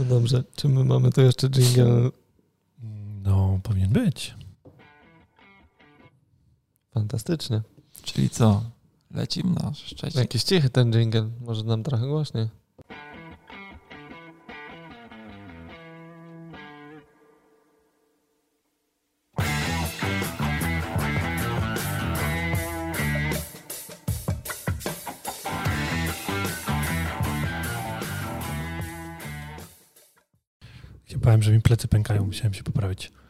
[0.00, 2.10] No dobrze, czy my mamy tu jeszcze jingle?
[3.22, 4.34] No, powinien być.
[6.94, 7.62] Fantastycznie.
[8.02, 8.62] Czyli co?
[9.10, 10.20] Lecimy na Szczecin.
[10.20, 12.48] Jakiś cichy ten jingle, może nam trochę głośniej.
[32.10, 33.10] Pękają, musiałem się poprawić.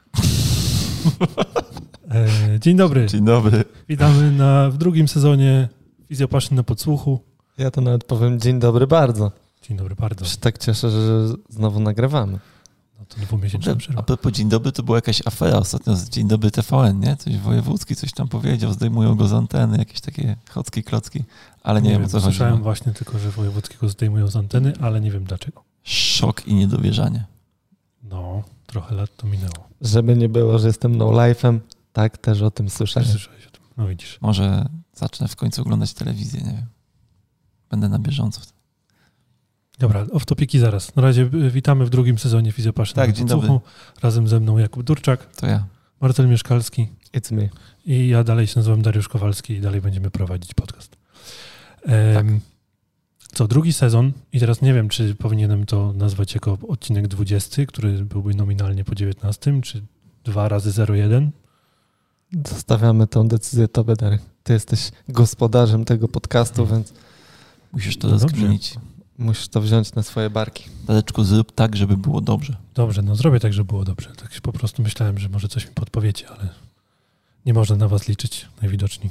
[2.55, 3.07] E, Dzień dobry.
[3.07, 3.65] Dzień dobry.
[3.89, 5.69] Witamy na, w drugim sezonie
[6.09, 7.21] Fizjopaszyn na podsłuchu.
[7.59, 9.33] Ja to nawet powiem dzień dobry bardzo.
[9.63, 10.25] Dzień dobry bardzo.
[10.25, 12.39] Się tak cieszę, że znowu nagrywamy.
[12.99, 14.03] No to dwumiesięczna A przerwa.
[14.03, 17.17] propos Dzień Dobry, to była jakaś afera ostatnio z Dzień Dobry TVN, nie?
[17.17, 21.25] Coś wojewódzki coś tam powiedział, zdejmują go z anteny, jakieś takie chocki, klocki,
[21.63, 22.25] ale nie, wiem o co chodzi.
[22.27, 22.31] no.
[22.33, 25.63] Słyszałem właśnie tylko, że wojewódzkiego zdejmują z anteny, ale nie wiem dlaczego.
[25.83, 27.25] Szok i niedowierzanie.
[28.03, 29.69] No, trochę lat to minęło.
[29.81, 31.59] Żeby nie było, że jestem no life'em,
[31.93, 33.09] tak też o tym Też słyszałem.
[33.09, 33.63] słyszałeś o tym.
[33.77, 34.19] No widzisz.
[34.21, 36.67] Może zacznę w końcu oglądać telewizję, nie wiem.
[37.71, 38.41] Będę na bieżąco.
[39.79, 40.97] Dobra, off topiki zaraz.
[40.97, 43.61] Na razie y, witamy w drugim sezonie Fizjopaszyn Tak, na dzień podsłuchu.
[44.03, 45.67] Razem ze mną Jakub Durczak, To ja.
[46.01, 47.49] Marcel Mieszkalski It's me.
[47.87, 50.97] i ja dalej się nazywam Dariusz Kowalski i dalej będziemy prowadzić podcast.
[51.83, 52.41] Em,
[53.33, 58.05] Co, drugi sezon i teraz nie wiem, czy powinienem to nazwać jako odcinek 20, który
[58.05, 59.83] byłby nominalnie po 19, czy
[60.25, 61.31] 2 razy 01.
[62.49, 64.23] Zostawiamy tą decyzję tobie, Darek.
[64.43, 66.93] Ty jesteś gospodarzem tego podcastu, więc
[67.73, 68.75] Musisz to No rozkminić.
[69.19, 70.65] musisz to wziąć na swoje barki.
[70.87, 72.57] Dareczku, zrób tak, żeby było dobrze.
[72.75, 74.11] Dobrze, no zrobię tak, żeby było dobrze.
[74.17, 76.49] Tak się po prostu myślałem, że może coś mi podpowiecie, ale
[77.47, 79.11] nie można na was liczyć najwidoczniej.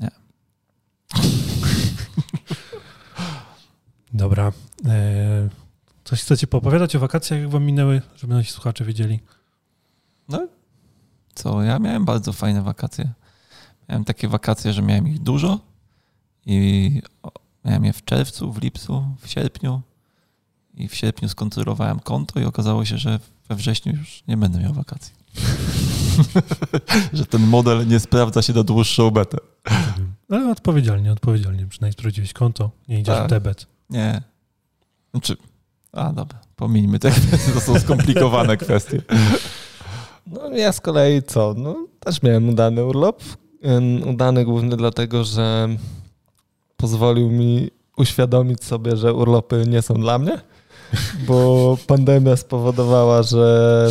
[0.00, 0.10] Nie.
[4.12, 4.52] Dobra.
[4.86, 5.48] E,
[6.04, 9.20] coś chcecie poopowiadać o wakacjach, jak wam minęły, żeby nasi słuchacze wiedzieli?
[11.34, 13.12] Co, ja miałem bardzo fajne wakacje.
[13.88, 15.58] Miałem takie wakacje, że miałem ich dużo
[16.46, 17.00] i
[17.64, 19.82] miałem je w czerwcu, w lipcu, w sierpniu
[20.74, 23.18] i w sierpniu skontrolowałem konto i okazało się, że
[23.48, 25.14] we wrześniu już nie będę miał wakacji.
[27.12, 29.38] że ten model nie sprawdza się na dłuższą metę.
[30.30, 31.66] Ale odpowiedzialnie, odpowiedzialnie.
[31.66, 33.26] Przynajmniej sprawdziłeś konto, nie idziesz Tak.
[33.26, 33.66] w debet.
[33.92, 34.22] Nie.
[35.10, 35.36] Znaczy,
[35.92, 39.02] a dobra, pomińmy te kwestie, to są skomplikowane kwestie.
[40.26, 41.54] No ja z kolei co?
[41.56, 43.22] No też miałem udany urlop.
[44.06, 45.68] Udany głównie dlatego, że
[46.76, 50.40] pozwolił mi uświadomić sobie, że urlopy nie są dla mnie,
[51.26, 53.88] bo pandemia spowodowała, że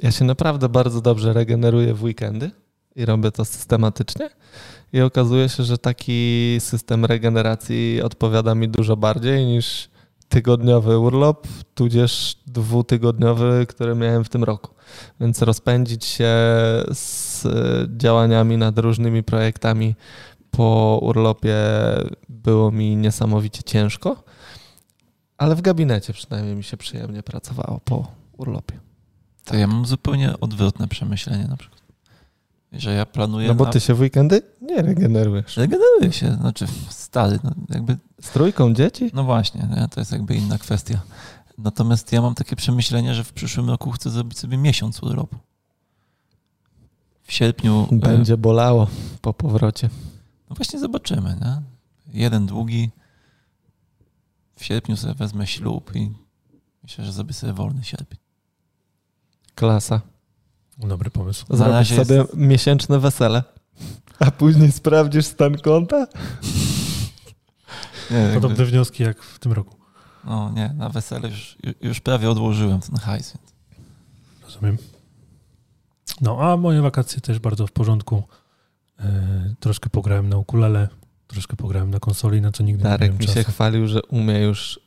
[0.00, 2.50] ja się naprawdę bardzo dobrze regeneruję w weekendy
[2.96, 4.30] i robię to systematycznie.
[4.92, 9.88] I okazuje się, że taki system regeneracji odpowiada mi dużo bardziej niż
[10.28, 14.74] tygodniowy urlop, tudzież dwutygodniowy, który miałem w tym roku.
[15.20, 16.34] Więc rozpędzić się
[16.92, 17.46] z
[17.96, 19.94] działaniami nad różnymi projektami
[20.50, 21.56] po urlopie
[22.28, 24.24] było mi niesamowicie ciężko,
[25.38, 28.80] ale w gabinecie przynajmniej mi się przyjemnie pracowało po urlopie.
[29.44, 31.77] To ja mam zupełnie odwrotne przemyślenie na przykład.
[32.72, 33.70] Że ja planuję No bo na...
[33.70, 35.56] ty się w weekendy nie regenerujesz.
[35.56, 39.10] Regeneruję się, znaczy stary, no jakby, Z trójką dzieci?
[39.14, 39.88] no właśnie, nie?
[39.88, 41.00] to jest jakby inna kwestia.
[41.58, 45.36] Natomiast ja mam takie przemyślenie, że w przyszłym roku chcę zrobić sobie miesiąc urlopu.
[47.22, 47.88] W sierpniu...
[47.92, 48.86] e, Będzie bolało
[49.22, 49.90] po powrocie.
[50.50, 51.62] No właśnie zobaczymy, nie?
[52.22, 52.90] Jeden długi.
[54.56, 56.10] W sierpniu sobie wezmę ślub i
[56.82, 58.18] myślę, że zrobię sobie wolny sierpień.
[59.54, 60.00] Klasa.
[60.78, 61.46] Dobry pomysł.
[61.50, 63.42] Razie sobie jest- miesięczne wesele.
[64.18, 66.06] A później sprawdzisz stan konta?
[68.10, 69.76] Nie, jakby, Podobne wnioski jak w tym roku.
[70.24, 73.32] no nie, na wesele już, już prawie odłożyłem ten hajs.
[73.32, 73.44] Więc
[74.44, 74.78] Rozumiem.
[76.20, 78.22] No, a moje wakacje też bardzo w porządku.
[79.00, 80.88] E, troszkę pograłem na ukulele,
[81.26, 83.38] troszkę pograłem na konsoli, na co nigdy nie Darek miałem mi czasu.
[83.38, 84.80] się chwalił, że umie już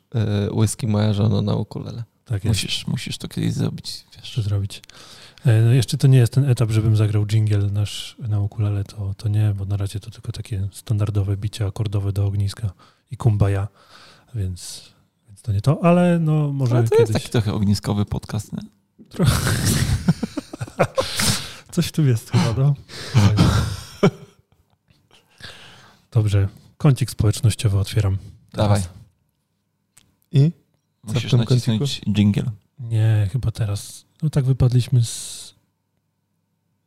[0.47, 2.03] y, whisky moja żona na ukulele.
[2.25, 4.05] Tak jest, musisz, musisz to kiedyś zrobić.
[4.17, 4.37] Wiesz.
[4.45, 4.81] zrobić.
[5.45, 9.13] E, no jeszcze to nie jest ten etap, żebym zagrał jingle nasz na ukulele, to,
[9.17, 12.71] to nie, bo na razie to tylko takie standardowe bicie akordowe do ogniska
[13.11, 13.67] i kumbaya,
[14.35, 14.91] więc,
[15.27, 17.09] więc to nie to, ale no może Ale to kiedyś...
[17.09, 18.59] jest taki trochę ogniskowy podcast, nie?
[21.71, 22.75] Coś w tym jest chyba, no.
[26.11, 26.47] Dobrze,
[26.77, 28.17] kącik społecznościowy otwieram.
[28.53, 28.81] Dawaj,
[30.31, 30.51] I?
[31.03, 32.43] musisz tym nacisnąć jingle.
[32.79, 34.10] Nie, chyba teraz.
[34.21, 35.41] No tak wypadliśmy z.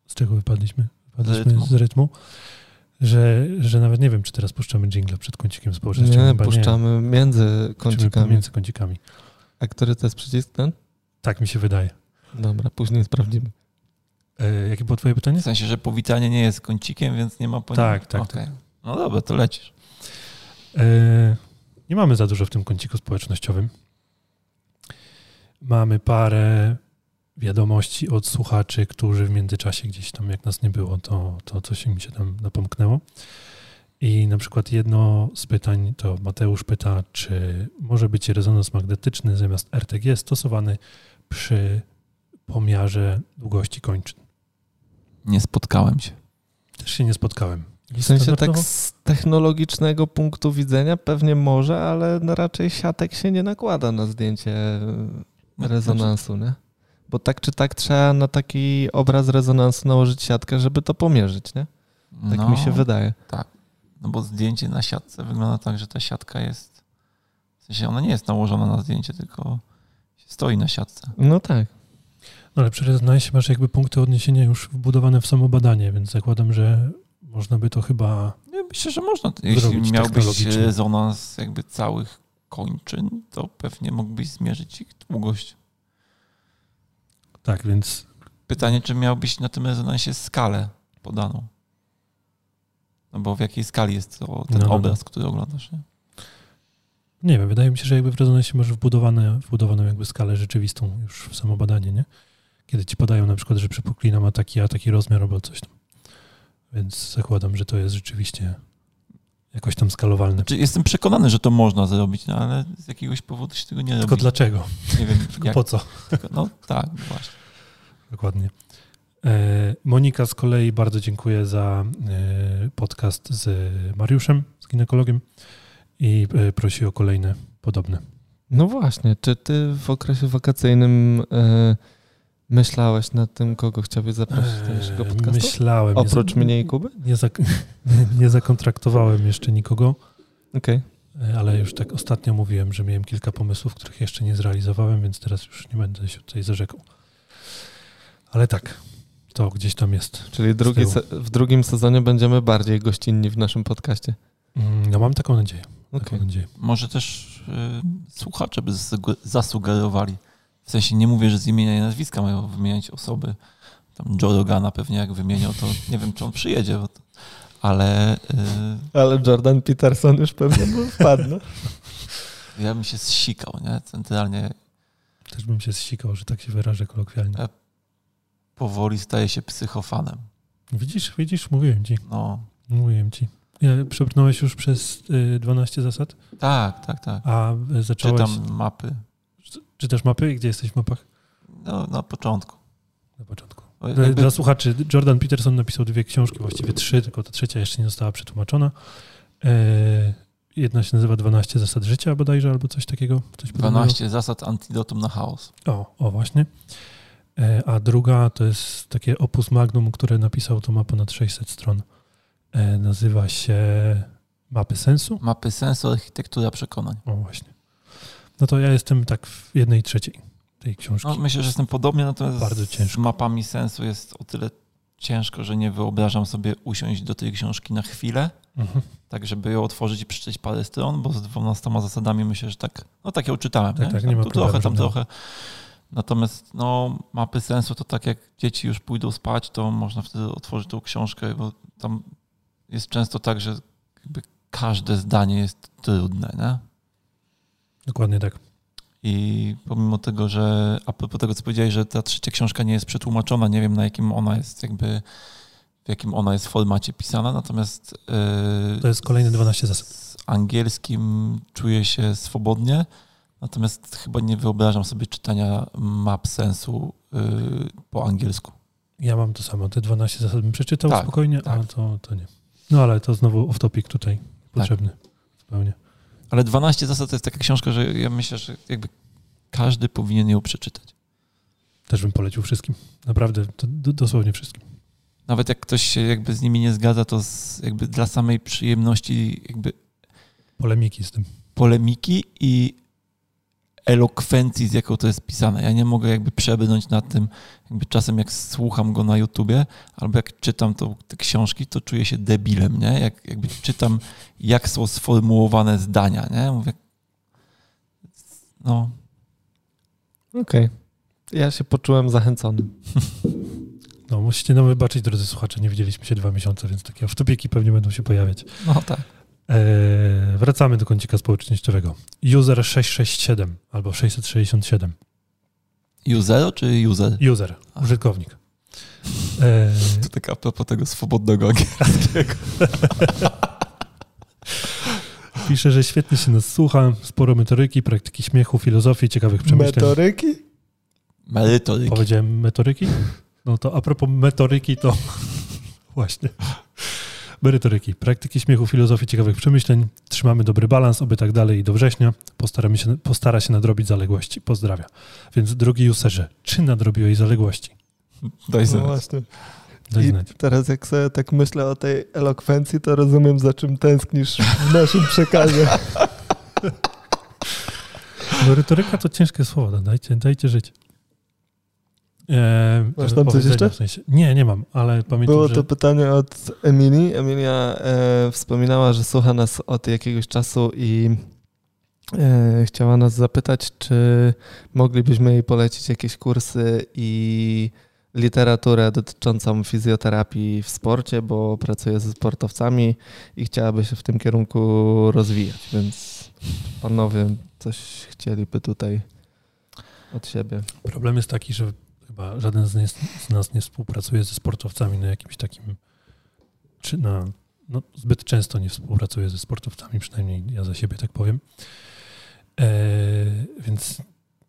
[0.07, 0.87] Z czego wypadliśmy?
[1.11, 1.67] Wypadliśmy rytmu.
[1.67, 2.09] z rytmu.
[3.01, 6.23] Że, że nawet nie wiem, czy teraz puszczamy jingle przed kącikiem społecznościowym.
[6.23, 8.31] Nie, Chyba puszczamy między Puszczamy kącikami.
[8.33, 8.97] Między kącikami.
[9.61, 10.73] A który to jest przycisk ten?
[11.23, 11.91] Tak mi się wydaje.
[12.35, 13.51] Dobra, później sprawdzimy.
[14.39, 15.41] E, jakie było twoje pytanie?
[15.41, 18.47] W sensie, że powitanie nie jest kącikiem, więc nie ma po Tak, tak, Okej.
[18.85, 19.73] No dobra, to lecisz.
[20.77, 21.37] E,
[21.91, 23.69] nie mamy za dużo w tym kąciku społecznościowym.
[25.63, 26.77] Mamy parę
[27.37, 31.87] wiadomości od słuchaczy, którzy w międzyczasie gdzieś tam, jak nas nie było, to, to coś
[31.87, 33.01] mi się tam napomknęło.
[34.01, 39.75] I na przykład jedno z pytań to Mateusz pyta, czy może być rezonans magnetyczny zamiast
[39.75, 40.79] RTG stosowany
[41.29, 41.81] przy
[42.47, 44.21] pomiarze długości kończyn.
[45.25, 46.11] Nie spotkałem się.
[46.77, 47.65] Też się nie spotkałem.
[47.91, 53.43] W sensie tak z technologicznego punktu widzenia pewnie może, ale no raczej siatek się nie
[53.43, 54.55] nakłada na zdjęcie
[55.59, 56.53] No, rezonansu, nie?
[57.09, 61.67] Bo tak czy tak trzeba na taki obraz rezonansu nałożyć siatkę, żeby to pomierzyć, nie?
[62.31, 63.15] Tak no, mi się wydaje.
[64.03, 66.85] No bo zdjęcie na siatce wygląda tak, że ta siatka jest.
[67.59, 69.59] W sensie ona nie jest nałożona na zdjęcie, tylko
[70.17, 71.11] się stoi na siatce.
[71.19, 71.67] No tak.
[72.57, 76.53] No ale przy rezonansie masz jakby punkty odniesienia już wbudowane w samo badanie, więc zakładam,
[76.53, 76.91] że
[77.23, 78.33] można by to chyba.
[78.53, 79.33] Ja myślę, że można.
[79.43, 85.57] Jeśli Zrobić miałbyś rezonans jakby całych kończyn, to pewnie mógłbyś zmierzyć ich długość.
[87.45, 88.07] Tak, więc
[88.47, 90.69] Pytanie, czy miałbyś na tym rezonansie skalę
[91.03, 91.47] podaną?
[93.13, 94.75] No bo w jakiej skali jest to ten No, no, no.
[94.75, 95.73] obraz, który oglądasz?
[95.73, 95.79] Nie?
[97.23, 100.99] nie wiem, wydaje mi się, że jakby w rezonansie masz wbudowane, wbudowaną jakby skalę rzeczywistą
[101.03, 102.05] już w samo badanie, nie?
[102.67, 105.71] Kiedy ci podają na przykład, że przypuklina ma taki, a taki rozmiar albo coś tam.
[106.73, 108.55] Więc zakładam, że to jest rzeczywiście
[109.55, 110.35] jakoś tam skalowalne.
[110.35, 113.93] Znaczy, jestem przekonany, że to można zrobić, no ale z jakiegoś powodu się tego nie
[113.93, 114.21] Tylko robi.
[114.23, 114.65] dlaczego?
[115.01, 115.81] Nie wiem, Tylko jak, po co?
[116.11, 117.33] tylko, no tak, właśnie.
[118.11, 118.51] Dokładnie.
[119.25, 125.21] E, Monika z kolei bardzo dziękuję za e, podcast z Mariuszem, z ginekologiem
[125.99, 127.99] i e, prosi o kolejne podobne.
[128.51, 131.23] No właśnie, czy ty w okresie wakacyjnym
[132.55, 135.33] myślałeś nad tym, kogo chciałbyś zaprosić do naszego E, podcastu?
[135.47, 135.95] Myślałem.
[135.97, 136.89] nie Oprócz za- mnie i Kuby?
[137.05, 137.39] Nie, zak-
[137.87, 139.95] nie, nie zakontraktowałem jeszcze nikogo,
[140.55, 140.81] Okej.
[141.31, 145.21] e, ale już tak ostatnio mówiłem, że miałem kilka pomysłów, których jeszcze nie zrealizowałem, więc
[145.21, 146.81] teraz już nie będę się tutaj zarzekał.
[148.31, 148.81] Ale tak,
[149.33, 150.31] to gdzieś tam jest.
[150.31, 154.15] Czyli drugi w drugim sezonie będziemy bardziej gościnni w naszym podcaście.
[154.57, 155.63] Mm, No mam taką nadzieję.
[155.93, 156.05] Okej.
[156.11, 156.47] Taką nadzieję.
[156.59, 160.15] Może też y, słuchacze by zasuge- zasugerowali.
[160.65, 163.35] W sensie nie mówię, że z imienia i nazwiska mają wymieniać osoby.
[163.95, 167.01] Tam Joe Rogana pewnie jak wymieniał, to nie wiem, czy on przyjedzie, bo to,
[167.63, 168.19] ale y,
[168.93, 171.39] Ale Jordan Peterson już pewnie był wpadł.
[172.59, 173.81] ja bym się zsikał, nie?
[173.85, 174.55] Centralnie
[175.31, 177.39] Też bym się zsikał, że tak się wyrażę kolokwialnie.
[177.39, 177.49] E.
[178.55, 180.17] powoli staje się psychofanem.
[180.73, 181.99] Widzisz, widzisz, mówiłem ci.
[182.11, 182.39] No,
[182.69, 183.29] Mówiłem ci.
[183.61, 187.23] Ja, przebrnąłeś już przez y, 12 zasad, tak, tak, tak.
[187.25, 188.21] a y, zacząłeś...
[188.21, 188.95] Czytam mapy.
[189.77, 190.35] Czytasz mapy?
[190.35, 191.07] Gdzie jesteś w mapach?
[191.65, 192.57] No, na początku.
[193.19, 193.65] Na początku.
[193.81, 197.61] O, Dla- jakby- Dla słuchaczy, Jordan Peterson napisał dwie książki, właściwie trzy, tylko ta trzecia
[197.61, 198.71] jeszcze nie została przetłumaczona.
[199.45, 200.15] E,
[200.57, 203.23] jedna się nazywa 12 zasad życia bodajże, albo coś takiego.
[203.37, 203.71] Coś podobnego.
[203.85, 205.53] 12 zasad antidotum na chaos.
[205.67, 206.47] O, o właśnie.
[207.39, 211.83] E, a druga to jest takie opus magnum, które napisał, to ma ponad 600 stron.
[212.53, 213.57] E, nazywa się
[214.51, 215.19] Mapy Sensu.
[215.23, 216.95] Mapy sensu, architektura przekonań.
[217.05, 217.54] O właśnie.
[218.41, 220.15] No to ja jestem tak w jednej trzeciej
[220.59, 221.09] tej książki.
[221.09, 223.01] No, myślę, że jestem podobnie, natomiast Bardzo z ciężko.
[223.01, 224.51] mapami sensu jest o tyle
[224.99, 228.81] ciężko, że nie wyobrażam sobie usiąść do tej książki na chwilę, Mhm.
[229.09, 232.85] tak żeby ją otworzyć i przeczytać parę stron, bo z 12 zasadami myślę, że tak,
[233.05, 233.75] no tak ją czytałem.
[233.75, 233.93] Tak, nie?
[233.93, 234.93] tak, Tam nie ma tu problemu trochę, tam żadnego.
[234.93, 235.07] trochę.
[235.93, 240.69] Natomiast no, mapy sensu to tak jak dzieci już pójdą spać, to można wtedy otworzyć
[240.69, 242.03] tą książkę, bo tam
[242.69, 243.57] jest często tak, że
[244.05, 246.59] jakby każde zdanie jest trudne, nie?
[247.87, 248.39] Dokładnie tak.
[249.03, 252.87] I pomimo tego, że a propos tego, co powiedziałeś, że ta trzecia książka nie jest
[252.87, 255.03] przetłumaczona, nie wiem na jakim ona jest jakby,
[255.85, 257.95] w jakim ona jest formacie pisana, natomiast
[258.75, 259.87] yy, To jest kolejne 12 zasad.
[259.87, 262.87] z angielskim czuję się swobodnie,
[263.41, 267.21] natomiast chyba nie wyobrażam sobie czytania map sensu yy,
[267.91, 268.53] po angielsku.
[269.01, 269.69] Ja mam to samo.
[269.69, 271.67] Te 12 zasad bym przeczytał Tak, spokojnie, a tak.
[271.67, 272.27] to, to nie.
[272.71, 274.19] No ale to znowu off topic tutaj
[274.53, 274.89] potrzebny.
[275.41, 275.73] Zupełnie.
[276.31, 278.89] Ale 12 zasad to jest taka książka, że ja myślę, że jakby
[279.51, 280.95] każdy powinien ją przeczytać.
[281.87, 282.75] Też bym polecił wszystkim.
[283.07, 284.63] Naprawdę, dosłownie wszystkim.
[285.27, 289.43] Nawet jak ktoś się jakby z nimi nie zgadza, to z, jakby dla samej przyjemności
[289.49, 289.73] jakby
[290.59, 291.25] Polemiki z tym.
[291.55, 292.75] polemiki i
[293.87, 295.63] elokwencji, z jaką to jest pisane.
[295.63, 297.29] Ja nie mogę jakby przebrnąć nad tym,
[297.71, 302.05] jakby czasem jak słucham go na YouTubie, albo jak czytam to, te książki, to czuję
[302.05, 303.01] się debilem, nie?
[303.01, 303.99] Jak, jakby czytam,
[304.41, 306.53] jak są sformułowane zdania, nie?
[306.53, 306.73] Mówię,
[308.65, 308.91] no,
[310.35, 310.69] Okej.
[311.33, 312.63] Ja się poczułem zachęcony.
[314.11, 317.73] No, musicie nam wybaczyć, drodzy słuchacze, nie widzieliśmy się dwa miesiące, więc takie wtopiki pewnie
[317.73, 318.45] będą się pojawiać.
[318.67, 319.01] No tak.
[319.49, 321.95] Eee, wracamy do kącika społecznościowego.
[322.39, 324.93] User 667 albo 667.
[326.19, 327.17] User czy user?
[327.33, 328.29] User, użytkownik.
[329.43, 329.71] Eee,
[330.03, 332.35] To tak a propos tego swobodnego angielskiego.
[335.49, 339.75] pisze, że świetnie się nas słucha, sporo metoryki, praktyki śmiechu, filozofii, ciekawych przemyśleń.
[339.75, 340.27] Metoryki?
[341.27, 341.91] Merytoryki.
[341.91, 342.87] Powiedziałem metoryki?
[343.45, 344.97] No to a propos metoryki, to
[345.95, 346.29] właśnie.
[347.45, 349.87] Merytoryki, praktyki śmiechu, filozofii, ciekawych przemyśleń.
[350.09, 352.13] Trzymamy dobry balans, oby tak dalej i do września.
[352.37, 354.41] Postaramy się, postara się nadrobić zaległości.
[354.41, 354.85] Pozdrawia.
[355.37, 357.71] Więc drogi userze, czy nadrobiłeś zaległości?
[358.49, 358.83] Daj No znać.
[358.83, 359.23] właśnie.
[359.91, 360.27] Daj I znać.
[360.39, 364.37] teraz jak sobie tak myślę o tej elokwencji, to rozumiem, za czym tęsknisz
[364.71, 365.69] w naszym przekazie.
[368.49, 370.73] Merytoryka to ciężkie słowo, no dajcie, dajcie żyć.
[372.29, 373.71] Eee, Masz tam coś jeszcze?
[373.71, 374.03] W sensie.
[374.09, 375.55] Nie, nie mam, ale pamiętam, Było że...
[375.55, 377.15] to pytanie od Emilii.
[377.15, 381.11] Emilia e, wspominała, że słucha nas od jakiegoś czasu i
[382.19, 383.95] e, chciała nas zapytać, czy
[384.75, 387.71] moglibyśmy jej polecić jakieś kursy i
[388.15, 392.97] literaturę dotyczącą fizjoterapii w sporcie, bo pracuje ze sportowcami
[393.37, 394.61] i chciałaby się w tym kierunku
[395.13, 396.25] rozwijać, więc
[396.83, 397.27] panowie
[397.59, 397.77] coś
[398.11, 399.01] chcieliby tutaj
[400.17, 400.61] od siebie.
[400.83, 401.73] Problem jest taki, że
[402.15, 405.77] chyba żaden z, z nas nie współpracuje ze sportowcami na jakimś takim,
[406.81, 407.25] czy na,
[407.69, 411.41] no, zbyt często nie współpracuje ze sportowcami, przynajmniej ja za siebie tak powiem.
[412.61, 412.67] E,
[413.59, 414.03] więc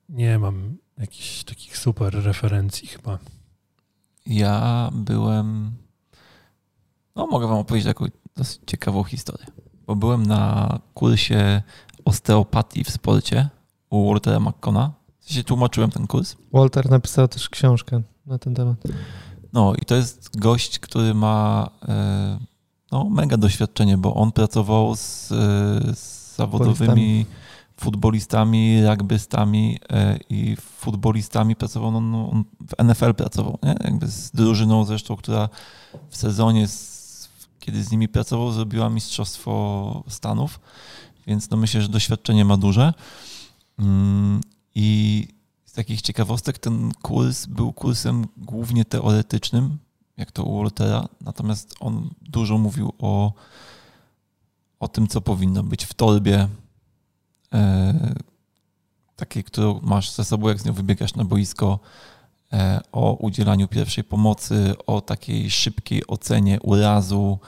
[0.09, 3.19] nie mam jakichś takich super referencji chyba.
[4.25, 5.71] Ja byłem.
[7.15, 8.05] No, mogę Wam opowiedzieć taką
[8.35, 9.45] dosyć ciekawą historię.
[9.87, 11.61] Bo byłem na kursie
[12.05, 13.49] osteopatii w sporcie
[13.89, 14.93] u Waltera McCona.
[15.25, 16.35] Sensie tłumaczyłem ten kurs.
[16.53, 18.77] Walter napisał też książkę na ten temat.
[19.53, 22.39] No i to jest gość, który ma e,
[22.91, 25.35] no, mega doświadczenie, bo on pracował z, e,
[25.95, 27.25] z zawodowymi
[27.77, 33.75] futbolistami, rugbystami e, i futbolistami pracował, no, no, on w NFL pracował, nie?
[33.83, 35.49] jakby z drużyną zresztą, która
[36.09, 37.29] w sezonie, z,
[37.59, 40.59] kiedy z nimi pracował, zrobiła Mistrzostwo Stanów,
[41.27, 42.93] więc no myślę, że doświadczenie ma duże.
[44.75, 45.27] I
[45.65, 49.77] z takich ciekawostek ten kurs był kursem głównie teoretycznym,
[50.17, 53.33] jak to u Waltera, natomiast on dużo mówił o,
[54.79, 56.47] o tym, co powinno być w torbie,
[57.53, 58.15] e,
[59.15, 61.79] takiej, którą masz ze sobą, jak z nią wybiegasz na boisko,
[62.53, 67.39] e, o udzielaniu pierwszej pomocy, o takiej szybkiej ocenie urazu,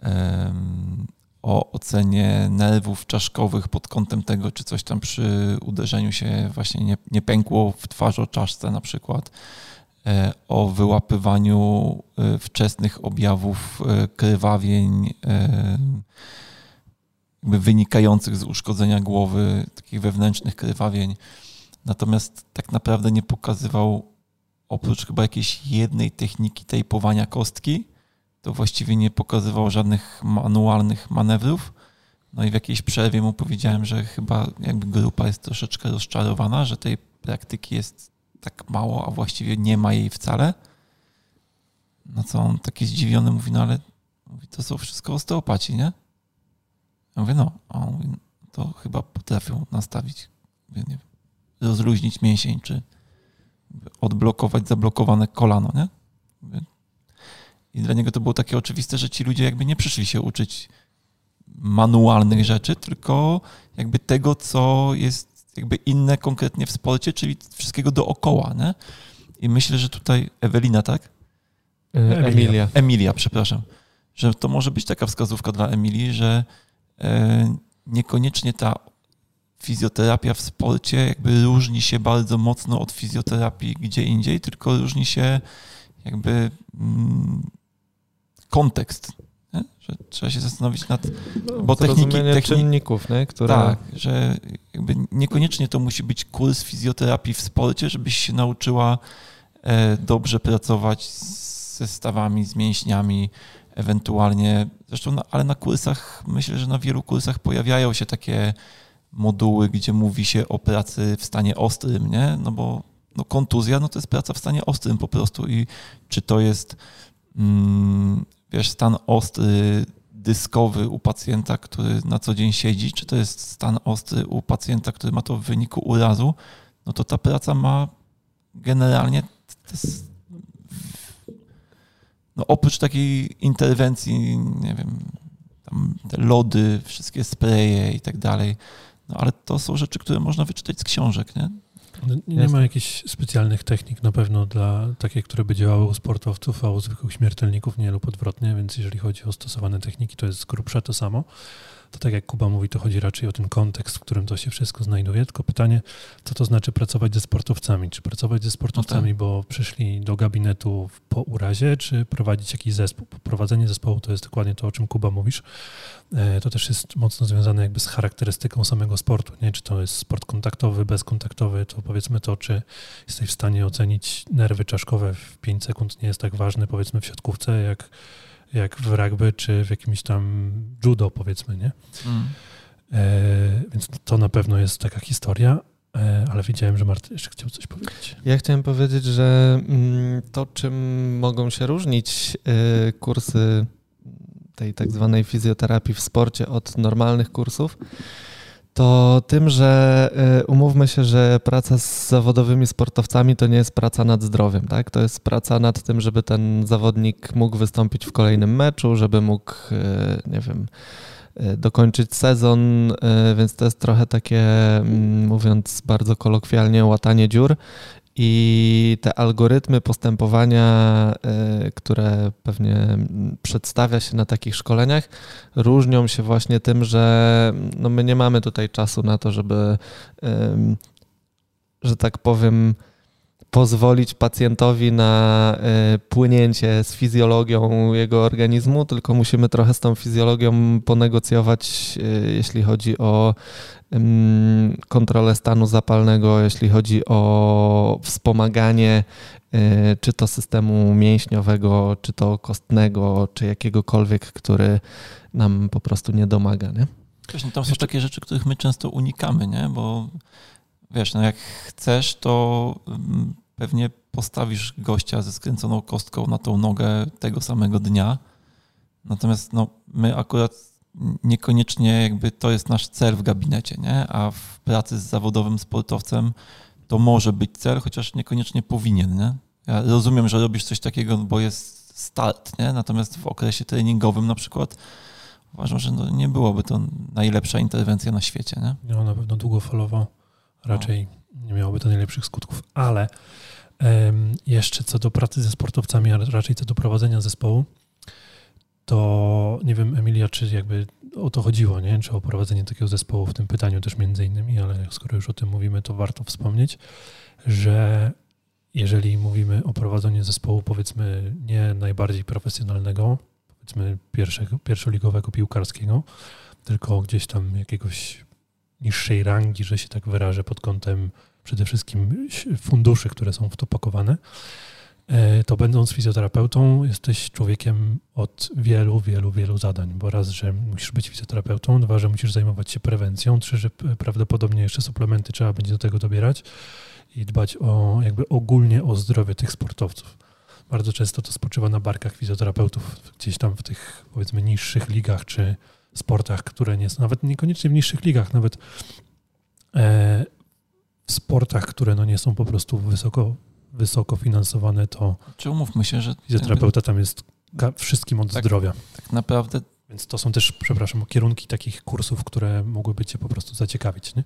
[0.00, 1.06] em,
[1.42, 6.96] o ocenie nerwów czaszkowych pod kątem tego, czy coś tam przy uderzeniu się właśnie nie,
[7.10, 9.30] nie pękło w twarz o czaszce na przykład,
[10.06, 15.14] e, o wyłapywaniu e, wczesnych objawów e, krwawień
[17.42, 21.16] wynikających z uszkodzenia głowy, takich wewnętrznych krwawień.
[21.84, 24.12] Natomiast tak naprawdę nie pokazywał
[24.68, 27.84] oprócz chyba jakiejś jednej techniki tejpowania kostki,
[28.48, 31.72] to właściwie nie pokazywał żadnych manualnych manewrów.
[32.32, 36.76] No i w jakiejś przerwie mu powiedziałem, że chyba jakby grupa jest troszeczkę rozczarowana, że
[36.76, 40.54] tej praktyki jest tak mało, a właściwie nie ma jej wcale.
[42.06, 43.78] No co on taki zdziwiony mówi, no ale
[44.50, 45.92] to są wszystko osteopaci, nie?
[47.16, 48.08] Ja mówię, no, a on mówi,
[48.52, 50.28] to chyba potrafią nastawić,
[51.60, 52.82] rozluźnić mięsień, czy
[54.00, 55.97] odblokować zablokowane kolano, nie?
[57.74, 60.68] I dla niego to było takie oczywiste, że ci ludzie jakby nie przyszli się uczyć
[61.58, 63.40] manualnych rzeczy, tylko
[63.76, 68.74] jakby tego, co jest jakby inne konkretnie w sporcie, czyli wszystkiego dookoła, nie?
[69.40, 71.08] I myślę, że tutaj Ewelina, tak?
[71.94, 72.68] E, Emilia.
[72.74, 73.62] Emilia, przepraszam.
[74.14, 76.44] Że to może być taka wskazówka dla Emilii, że
[77.00, 77.56] e,
[77.86, 78.74] niekoniecznie ta
[79.62, 85.40] fizjoterapia w sporcie jakby różni się bardzo mocno od fizjoterapii gdzie indziej, tylko różni się
[86.10, 86.50] jakby
[86.80, 87.50] mm,
[88.50, 89.12] kontekst.
[89.54, 89.64] Nie?
[89.80, 91.06] Że trzeba się zastanowić nad.
[91.62, 93.26] Bo techniki- Zrozumienie techni- czynników, nie?
[93.26, 93.54] które...
[93.54, 94.36] Tak, że
[94.74, 98.98] jakby niekoniecznie to musi być kurs fizjoterapii w sporcie, żebyś się nauczyła
[99.62, 101.48] e, dobrze pracować z
[101.78, 103.30] zestawami, z mięśniami,
[103.74, 104.66] ewentualnie.
[104.88, 108.54] Zresztą, na, ale na kursach, myślę, że na wielu kursach pojawiają się takie
[109.12, 112.38] moduły, gdzie mówi się o pracy w stanie ostrym, nie?
[112.42, 112.82] No bo
[113.18, 115.66] no kontuzja, no to jest praca w stanie ostrym po prostu i
[116.08, 116.76] czy to jest
[117.36, 123.40] mm, wiesz, stan ostry, dyskowy u pacjenta, który na co dzień siedzi, czy to jest
[123.40, 126.34] stan ostry u pacjenta, który ma to w wyniku urazu,
[126.86, 127.88] no to ta praca ma
[128.54, 129.22] generalnie
[132.36, 134.98] no oprócz takiej interwencji, nie wiem,
[136.08, 138.56] te lody, wszystkie spreje i tak dalej,
[139.08, 141.50] no ale to są rzeczy, które można wyczytać z książek, nie?
[142.06, 146.64] No, nie ma jakichś specjalnych technik na pewno dla takich, które by działały u sportowców,
[146.64, 150.40] a u zwykłych śmiertelników nie lub odwrotnie, więc jeżeli chodzi o stosowane techniki, to jest
[150.40, 151.24] z grubsza to samo
[151.90, 154.50] to tak jak Kuba mówi, to chodzi raczej o ten kontekst, w którym to się
[154.50, 155.26] wszystko znajduje.
[155.26, 155.82] Tylko pytanie,
[156.24, 157.90] co to znaczy pracować ze sportowcami?
[157.90, 159.16] Czy pracować ze sportowcami, no tak.
[159.16, 163.06] bo przyszli do gabinetu po urazie, czy prowadzić jakiś zespół?
[163.22, 165.42] Prowadzenie zespołu to jest dokładnie to, o czym Kuba mówisz.
[166.14, 169.32] E, to też jest mocno związane jakby z charakterystyką samego sportu.
[169.42, 169.52] Nie?
[169.52, 172.62] Czy to jest sport kontaktowy, bezkontaktowy, to powiedzmy to, czy
[173.06, 177.06] jesteś w stanie ocenić nerwy czaszkowe w 5 sekund nie jest tak ważne, powiedzmy w
[177.06, 177.90] siatkówce, jak
[178.54, 180.52] jak w rugby czy w jakimś tam
[180.84, 181.72] judo, powiedzmy, nie?
[182.06, 182.24] Mm.
[182.92, 185.58] E, więc to na pewno jest taka historia,
[185.96, 188.16] e, ale widziałem, że Marty jeszcze chciał coś powiedzieć.
[188.24, 193.66] Ja chciałem powiedzieć, że mm, to, czym mogą się różnić e, kursy
[194.54, 197.78] tej tak zwanej fizjoterapii w sporcie od normalnych kursów,
[198.78, 204.04] to tym, że y, umówmy się, że praca z zawodowymi sportowcami to nie jest praca
[204.04, 204.90] nad zdrowiem, tak?
[204.90, 209.52] To jest praca nad tym, żeby ten zawodnik mógł wystąpić w kolejnym meczu, żeby mógł,
[209.52, 210.66] y, nie wiem,
[211.40, 212.92] y, dokończyć sezon,
[213.36, 214.40] więc to jest trochę takie,
[214.76, 217.56] mm, mówiąc bardzo kolokwialnie, łatanie dziur
[218.18, 221.14] i te algorytmy postępowania,
[221.66, 222.98] y, które pewnie
[223.42, 225.08] przedstawia się na takich szkoleniach,
[225.56, 229.78] różnią się właśnie tym, że no my nie mamy tutaj czasu na to, żeby,
[231.82, 232.74] że tak powiem,
[233.50, 235.56] pozwolić pacjentowi na
[235.94, 242.62] y, płynięcie z fizjologią jego organizmu, tylko musimy trochę z tą fizjologią ponegocjować, y, jeśli
[242.62, 243.34] chodzi o
[244.88, 249.04] kontrolę stanu zapalnego, jeśli chodzi o wspomaganie
[249.54, 254.80] y, czy to systemu mięśniowego, czy to kostnego, czy jakiegokolwiek, który
[255.34, 256.70] nam po prostu nie domaga.
[256.70, 256.86] Nie?
[257.44, 259.68] No tam są takie rzeczy, których my często unikamy, nie?
[259.68, 260.08] bo
[260.90, 262.74] wiesz, no jak chcesz, to
[263.56, 268.18] pewnie postawisz gościa ze skręconą kostką na tą nogę tego samego dnia.
[269.04, 270.52] Natomiast no, my akurat
[271.24, 274.06] niekoniecznie jakby to jest nasz cel w gabinecie, nie?
[274.08, 276.32] a w pracy z zawodowym sportowcem
[276.88, 279.16] to może być cel, chociaż niekoniecznie powinien.
[279.16, 279.34] Nie?
[279.66, 282.72] Ja rozumiem, że robisz coś takiego, bo jest start, nie?
[282.72, 284.76] natomiast w okresie treningowym na przykład
[285.54, 286.80] uważam, że no nie byłoby to
[287.12, 288.60] najlepsza interwencja na świecie.
[288.62, 288.94] Nie?
[288.94, 290.06] No, na pewno długofalowo
[290.64, 291.46] raczej no.
[291.46, 293.08] nie miałoby to najlepszych skutków, ale
[293.80, 297.64] um, jeszcze co do pracy ze sportowcami, a raczej co do prowadzenia zespołu,
[298.88, 301.98] to nie wiem, Emilia, czy jakby o to chodziło, nie?
[301.98, 305.32] Czy o prowadzenie takiego zespołu w tym pytaniu też między innymi, ale skoro już o
[305.32, 306.78] tym mówimy, to warto wspomnieć,
[307.46, 308.12] że
[308.74, 316.02] jeżeli mówimy o prowadzeniu zespołu, powiedzmy, nie najbardziej profesjonalnego, powiedzmy pierwszego, pierwszoligowego piłkarskiego,
[316.64, 318.24] tylko gdzieś tam jakiegoś
[318.80, 321.10] niższej rangi, że się tak wyrażę, pod kątem
[321.44, 322.28] przede wszystkim
[322.60, 324.16] funduszy, które są w to pakowane,
[325.46, 331.08] to będąc fizjoterapeutą, jesteś człowiekiem od wielu, wielu, wielu zadań, bo raz, że musisz być
[331.08, 335.78] fizjoterapeutą, dwa, że musisz zajmować się prewencją, trzy, że prawdopodobnie jeszcze suplementy trzeba będzie do
[335.78, 336.44] tego dobierać
[337.16, 340.18] i dbać o jakby ogólnie o zdrowie tych sportowców.
[340.70, 345.56] Bardzo często to spoczywa na barkach fizjoterapeutów, gdzieś tam w tych powiedzmy niższych ligach czy
[345.94, 348.58] sportach, które nie są, nawet niekoniecznie w niższych ligach, nawet
[349.76, 350.24] e,
[351.06, 353.36] w sportach, które no nie są po prostu wysoko
[353.72, 357.24] wysoko finansowane, to Czy umówmy się, że fizjoterapeuta tam jest
[357.76, 358.72] wszystkim od tak, zdrowia.
[358.96, 359.60] Tak naprawdę.
[359.88, 364.24] Więc to są też, przepraszam, kierunki takich kursów, które mogłyby cię po prostu zaciekawić, nie?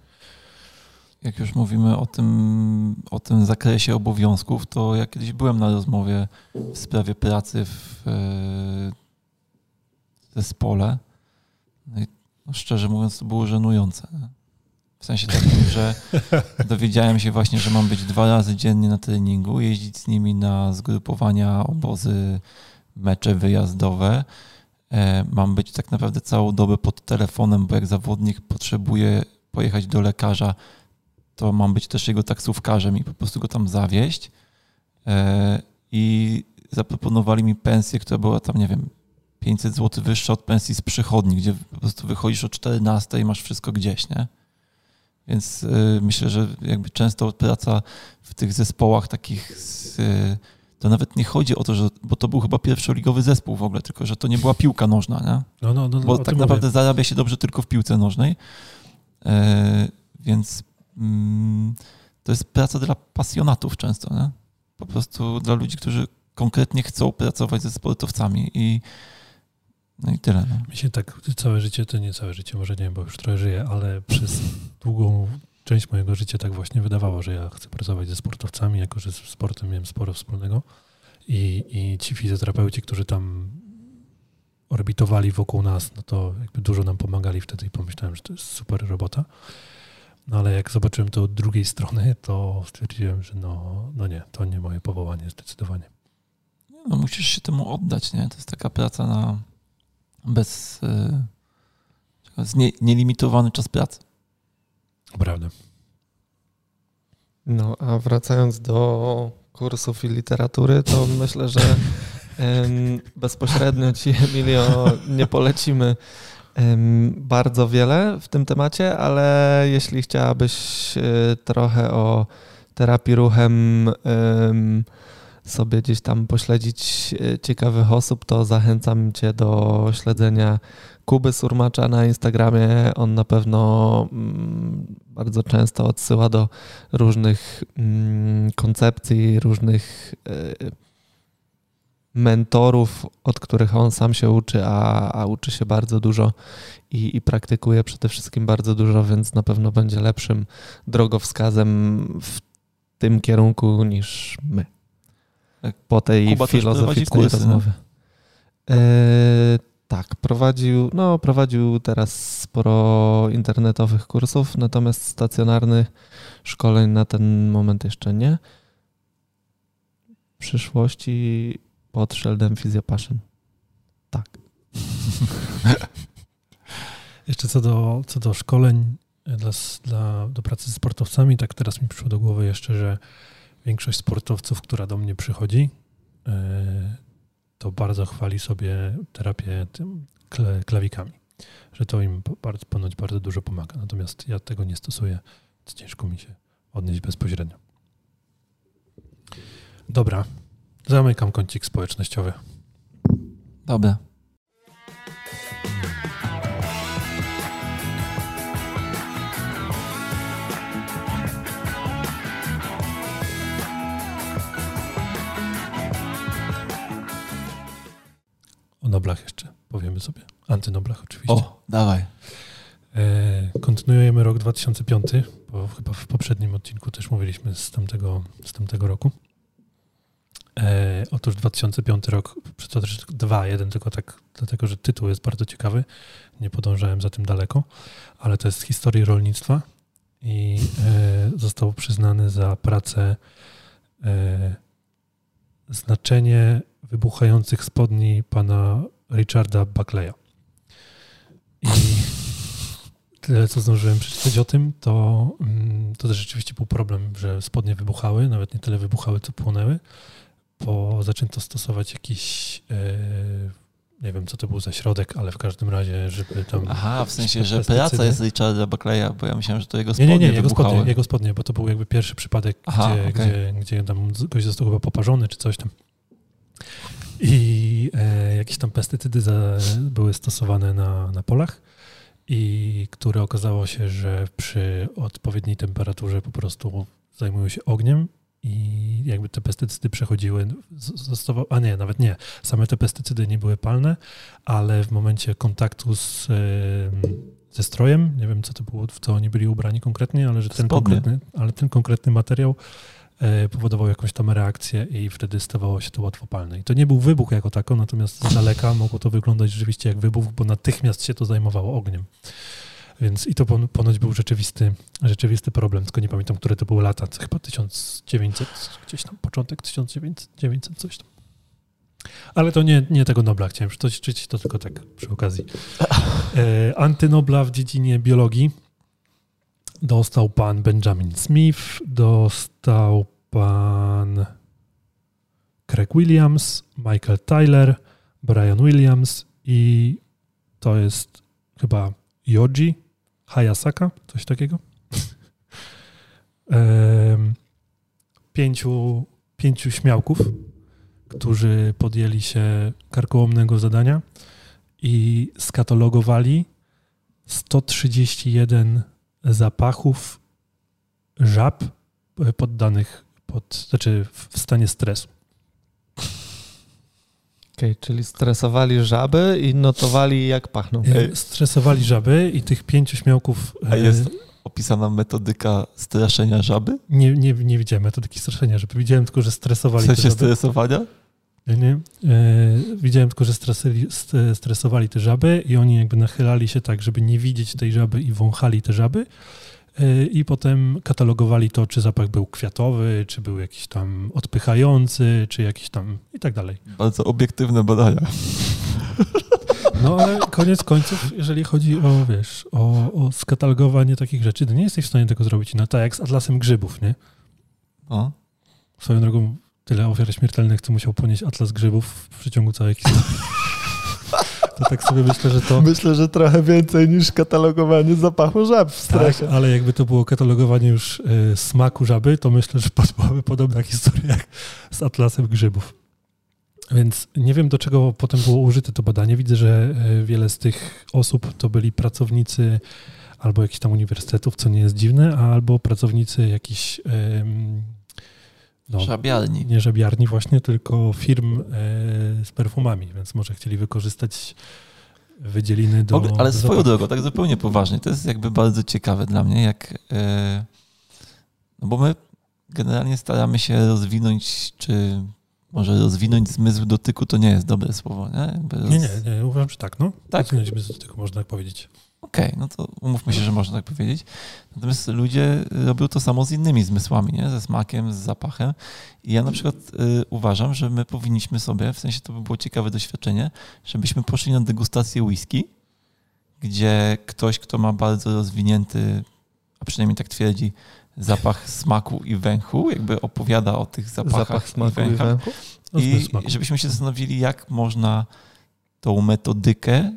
[1.22, 6.28] Jak już mówimy o tym, o tym zakresie obowiązków, to ja kiedyś byłem na rozmowie
[6.54, 8.92] w sprawie pracy w e,
[10.34, 10.98] zespole.
[11.86, 12.06] No i
[12.46, 14.08] no szczerze mówiąc, to było żenujące.
[15.02, 15.94] W sensie takim, że
[16.68, 20.72] dowiedziałem się właśnie, że mam być dwa razy dziennie na treningu, jeździć z nimi na
[20.72, 22.40] zgrupowania, obozy,
[22.96, 24.24] mecze wyjazdowe.
[24.92, 30.00] E, mam być tak naprawdę całą dobę pod telefonem, bo jak zawodnik potrzebuje pojechać do
[30.00, 30.54] lekarza,
[31.36, 34.30] to mam być też jego taksówkarzem i po prostu go tam zawieźć.
[35.06, 35.62] E,
[35.92, 38.88] I zaproponowali mi pensję, która była tam, nie wiem,
[39.40, 43.42] 500 zł wyższa od pensji z przychodni, gdzie po prostu wychodzisz o 14 i masz
[43.42, 44.26] wszystko gdzieś, nie?
[45.28, 47.82] Więc y, myślę, że jakby często praca
[48.22, 50.38] w tych zespołach takich z, y,
[50.78, 53.82] to nawet nie chodzi o to, że, bo to był chyba pierwszoligowy zespół w ogóle,
[53.82, 55.42] tylko że to nie była piłka nożna, nie?
[55.62, 56.72] No, no, no, bo tak naprawdę mówię.
[56.72, 58.36] zarabia się dobrze tylko w piłce nożnej.
[59.26, 59.88] E,
[60.20, 60.62] więc
[60.96, 61.74] mm,
[62.22, 64.30] to jest praca dla pasjonatów często, nie?
[64.76, 68.80] Po prostu dla ludzi, którzy konkretnie chcą pracować ze sportowcami i
[69.98, 70.46] no i tyle.
[70.50, 70.56] No.
[70.68, 73.64] Mi się tak całe życie, to nie całe życie, może nie bo już trochę żyję,
[73.70, 74.40] ale przez
[74.80, 75.28] długą
[75.64, 79.16] część mojego życia tak właśnie wydawało, że ja chcę pracować ze sportowcami, jako że z
[79.16, 80.62] sportem miałem sporo wspólnego
[81.28, 83.50] i, i ci fizjoterapeuci, którzy tam
[84.68, 88.44] orbitowali wokół nas, no to jakby dużo nam pomagali wtedy i pomyślałem, że to jest
[88.44, 89.24] super robota.
[90.26, 94.44] No ale jak zobaczyłem to od drugiej strony, to stwierdziłem, że no, no nie, to
[94.44, 95.90] nie moje powołanie zdecydowanie.
[96.88, 98.28] No, musisz się temu oddać, nie?
[98.28, 99.38] To jest taka praca na
[100.24, 104.00] bez yy, nie, nielimitowany czas pracy.
[105.18, 105.48] Prawda.
[107.46, 111.60] No, a wracając do kursów i literatury, to myślę, że
[113.16, 115.96] bezpośrednio ci, Emilio, nie polecimy
[117.16, 120.54] bardzo wiele w tym temacie, ale jeśli chciałabyś
[120.96, 122.26] e, trochę o
[122.74, 123.90] terapii ruchem
[125.44, 130.58] sobie gdzieś tam pośledzić e, ciekawych osób, to zachęcam Cię do śledzenia
[131.04, 132.92] Kuby Surmacza na Instagramie.
[132.94, 136.48] On na pewno mm, bardzo często odsyła do
[136.92, 140.32] różnych mm, koncepcji, różnych e,
[142.14, 146.32] mentorów, od których on sam się uczy, a, a uczy się bardzo dużo
[146.90, 150.46] i, i, praktykuje przede wszystkim bardzo dużo, więc na pewno będzie lepszym
[150.86, 152.40] drogowskazem w
[152.98, 154.71] tym kierunku niż my.
[155.88, 157.72] Po tej Kuba filozoficznej rozmowie.
[158.70, 158.76] E,
[159.88, 165.92] tak, prowadził, no, prowadził teraz sporo internetowych kursów, natomiast stacjonarnych
[166.44, 168.38] szkoleń na ten moment jeszcze nie.
[170.34, 171.58] W przyszłości
[171.92, 173.18] pod szyldem Physiopassion.
[174.10, 174.26] Tak.
[177.28, 179.50] Jeszcze co do, co do szkoleń dla,
[179.84, 182.98] dla, do pracy z sportowcami, tak teraz mi przyszło do głowy jeszcze, że
[183.66, 185.70] większość sportowców, która do mnie przychodzi,
[186.26, 186.96] e,
[187.58, 190.06] to bardzo chwali sobie terapię tym
[190.66, 191.12] klawikami,
[191.72, 193.76] że to im bardzo, ponoć bardzo dużo pomaga.
[193.76, 195.18] Natomiast ja tego nie stosuję,
[195.58, 196.34] więc ciężko mi się
[196.72, 197.56] odnieść bezpośrednio.
[199.88, 200.24] Dobra,
[200.86, 202.32] Zamykam kącik społecznościowy.
[203.66, 203.96] Dobra.
[218.92, 220.20] Noblach jeszcze powiemy sobie.
[220.48, 221.34] Antynoblach oczywiście.
[221.34, 222.04] O, dawaj.
[222.94, 225.06] E, kontynuujemy rok 2005,
[225.48, 229.10] bo chyba w poprzednim odcinku też mówiliśmy z tamtego, z tamtego roku.
[230.60, 232.34] E, otóż 2005 rok,
[232.68, 235.84] to też dwa, jeden tylko tak, dlatego że tytuł jest bardzo ciekawy.
[236.40, 237.62] Nie podążałem za tym daleko,
[238.18, 239.62] ale to jest z historii rolnictwa
[240.22, 243.16] i e, został przyznany za pracę
[244.04, 244.54] e,
[245.68, 250.12] znaczenie wybuchających spodni pana Richarda Buckleya.
[251.62, 251.68] I
[253.20, 257.74] tyle, co zdążyłem przeczytać o tym, to, mm, to też rzeczywiście był problem, że spodnie
[257.74, 259.78] wybuchały, nawet nie tyle wybuchały, co płonęły
[260.64, 262.74] bo zaczęto stosować jakiś, e,
[264.02, 266.64] nie wiem co to był za środek, ale w każdym razie, żeby tam...
[266.68, 270.12] Aha, w sensie, że praca jest Richarda Buckleya, bo ja myślałem, że to jego spodnie
[270.12, 273.08] Nie, nie, nie, jego spodnie, jego spodnie, bo to był jakby pierwszy przypadek, Aha, gdzie,
[273.08, 273.12] okay.
[273.12, 275.68] gdzie, gdzie tam gość został chyba poparzony czy coś tam.
[277.20, 281.62] I e, jakieś tam pestycydy za, były stosowane na, na polach
[282.28, 288.08] i które okazało się, że przy odpowiedniej temperaturze po prostu zajmują się ogniem
[288.42, 290.46] i jakby te pestycydy przechodziły,
[290.94, 293.96] zostawał, a nie, nawet nie, same te pestycydy nie były palne,
[294.44, 296.28] ale w momencie kontaktu z,
[297.50, 300.48] ze strojem, nie wiem co to było, w co oni byli ubrani konkretnie, ale że
[300.48, 302.54] ten, konkretny, ale ten konkretny materiał e,
[303.50, 306.58] powodował jakąś tam reakcję i wtedy stawało się to łatwopalne.
[306.58, 309.98] I to nie był wybuch jako tako, natomiast z daleka mogło to wyglądać rzeczywiście jak
[309.98, 312.04] wybuch, bo natychmiast się to zajmowało ogniem.
[313.00, 317.06] Więc i to ponoć był rzeczywisty, rzeczywisty problem, tylko nie pamiętam, które to były lata,
[317.20, 318.48] chyba 1900,
[318.86, 321.08] gdzieś tam, początek 1900, coś tam.
[322.34, 325.44] Ale to nie, nie tego Nobla chciałem przytoczyć, to tylko tak przy okazji.
[326.36, 328.50] E, antynobla w dziedzinie biologii
[329.82, 334.26] dostał pan Benjamin Smith, dostał pan
[335.66, 337.76] Craig Williams, Michael Tyler,
[338.22, 339.98] Brian Williams i
[340.60, 341.22] to jest
[341.60, 341.92] chyba
[342.26, 342.74] Yoji
[343.26, 344.58] Hayasaka, coś takiego.
[348.32, 350.18] pięciu, pięciu śmiałków,
[351.08, 354.02] którzy podjęli się karkołomnego zadania
[354.82, 356.44] i skatalogowali
[357.26, 358.82] 131
[359.24, 360.20] zapachów
[361.20, 361.64] żab
[362.20, 365.08] e, poddanych pod, znaczy w stanie stresu.
[367.58, 370.82] Okej, czyli stresowali żaby i notowali jak pachną.
[370.82, 373.56] E, Stresowali żaby i tych pięciu śmiałków...
[373.70, 374.10] A e, jest
[374.44, 376.78] opisana metodyka straszenia żaby?
[376.88, 378.78] Nie, nie, nie widziałem metodyki straszenia żaby.
[378.78, 380.14] Widziałem tylko, że W stresowali te sensie żaby.
[380.14, 380.80] stresowania?
[381.46, 381.70] Nie, nie.
[381.70, 381.78] E,
[382.76, 383.32] widziałem tylko, że
[384.34, 388.12] stresowali te żaby i oni jakby nachylali się tak, żeby nie widzieć tej żaby i
[388.12, 389.06] wąchali te żaby.
[389.80, 395.42] E, I potem katalogowali to, czy zapach był kwiatowy, czy był jakiś tam odpychający, czy
[395.42, 396.56] jakiś tam i tak dalej.
[396.78, 398.06] Bardzo obiektywne badania.
[399.82, 404.62] No ale koniec końców, jeżeli chodzi o, wiesz, o, o skatalogowanie takich rzeczy, to nie
[404.62, 405.54] jesteś w stanie tego zrobić.
[405.54, 406.94] No tak jak z atlasem grzybów, nie?
[407.90, 408.12] No.
[408.78, 413.02] Swoją drogą tyle ofiar śmiertelnych, co musiał ponieść atlas grzybów w przeciągu całej historii.
[414.64, 415.62] To tak sobie myślę, że to...
[415.62, 419.34] Myślę, że trochę więcej niż katalogowanie zapachu żab w Tak, stresie.
[419.34, 424.06] ale jakby to było katalogowanie już y, smaku żaby, to myślę, że byłaby podobna historia
[424.08, 424.26] jak
[424.70, 425.74] z atlasem grzybów.
[426.70, 429.16] Więc nie wiem, do czego potem było użyte to badanie.
[429.16, 432.60] Widzę, że y, wiele z tych osób to byli pracownicy
[433.18, 436.80] albo jakichś tam uniwersytetów, co nie jest dziwne, albo pracownicy jakichś
[437.20, 437.62] ym,
[438.72, 439.46] no, Żabiarni.
[439.46, 441.44] nie żabiarni właśnie, tylko firm y,
[442.24, 444.34] z perfumami, więc może chcieli wykorzystać
[445.20, 445.96] wydzieliny do...
[445.96, 449.42] ogóle, ale do swoją drogą, tak zupełnie poważnie, to jest jakby bardzo ciekawe dla mnie,
[449.42, 449.78] jak.
[449.92, 450.44] e,
[451.62, 451.94] No bo my
[452.50, 455.02] generalnie staramy się rozwinąć, czy
[455.52, 458.58] może rozwinąć zmysł dotyku, to nie jest dobre słowo, nie?
[458.58, 458.70] Roz...
[458.70, 459.92] Nie, nie, nie, uważam, że tak, no.
[460.10, 460.22] Tak?
[460.22, 461.68] Rozwinąć bez tego można tak powiedzieć.
[462.02, 464.04] Okej, no to umówmy się, że można tak powiedzieć.
[464.56, 467.30] Natomiast ludzie robią to samo z innymi zmysłami, nie?
[467.30, 468.52] Ze smakiem, z zapachem.
[469.04, 472.36] I ja na przykład y, uważam, że my powinniśmy sobie, w sensie to by było
[472.36, 473.30] ciekawe doświadczenie,
[473.64, 475.44] żebyśmy poszli na degustację whisky,
[476.40, 479.04] gdzie ktoś, kto ma bardzo rozwinięty,
[479.60, 480.52] a przynajmniej tak twierdzi,
[480.96, 485.06] zapach smaku i węchu, jakby opowiada o tych zapachach Zapach i smaku i węchach.
[485.08, 485.30] węchu.
[485.72, 486.30] No, I zmysł smaku.
[486.30, 488.06] żebyśmy się zastanowili, jak można
[488.80, 489.92] tą metodykę,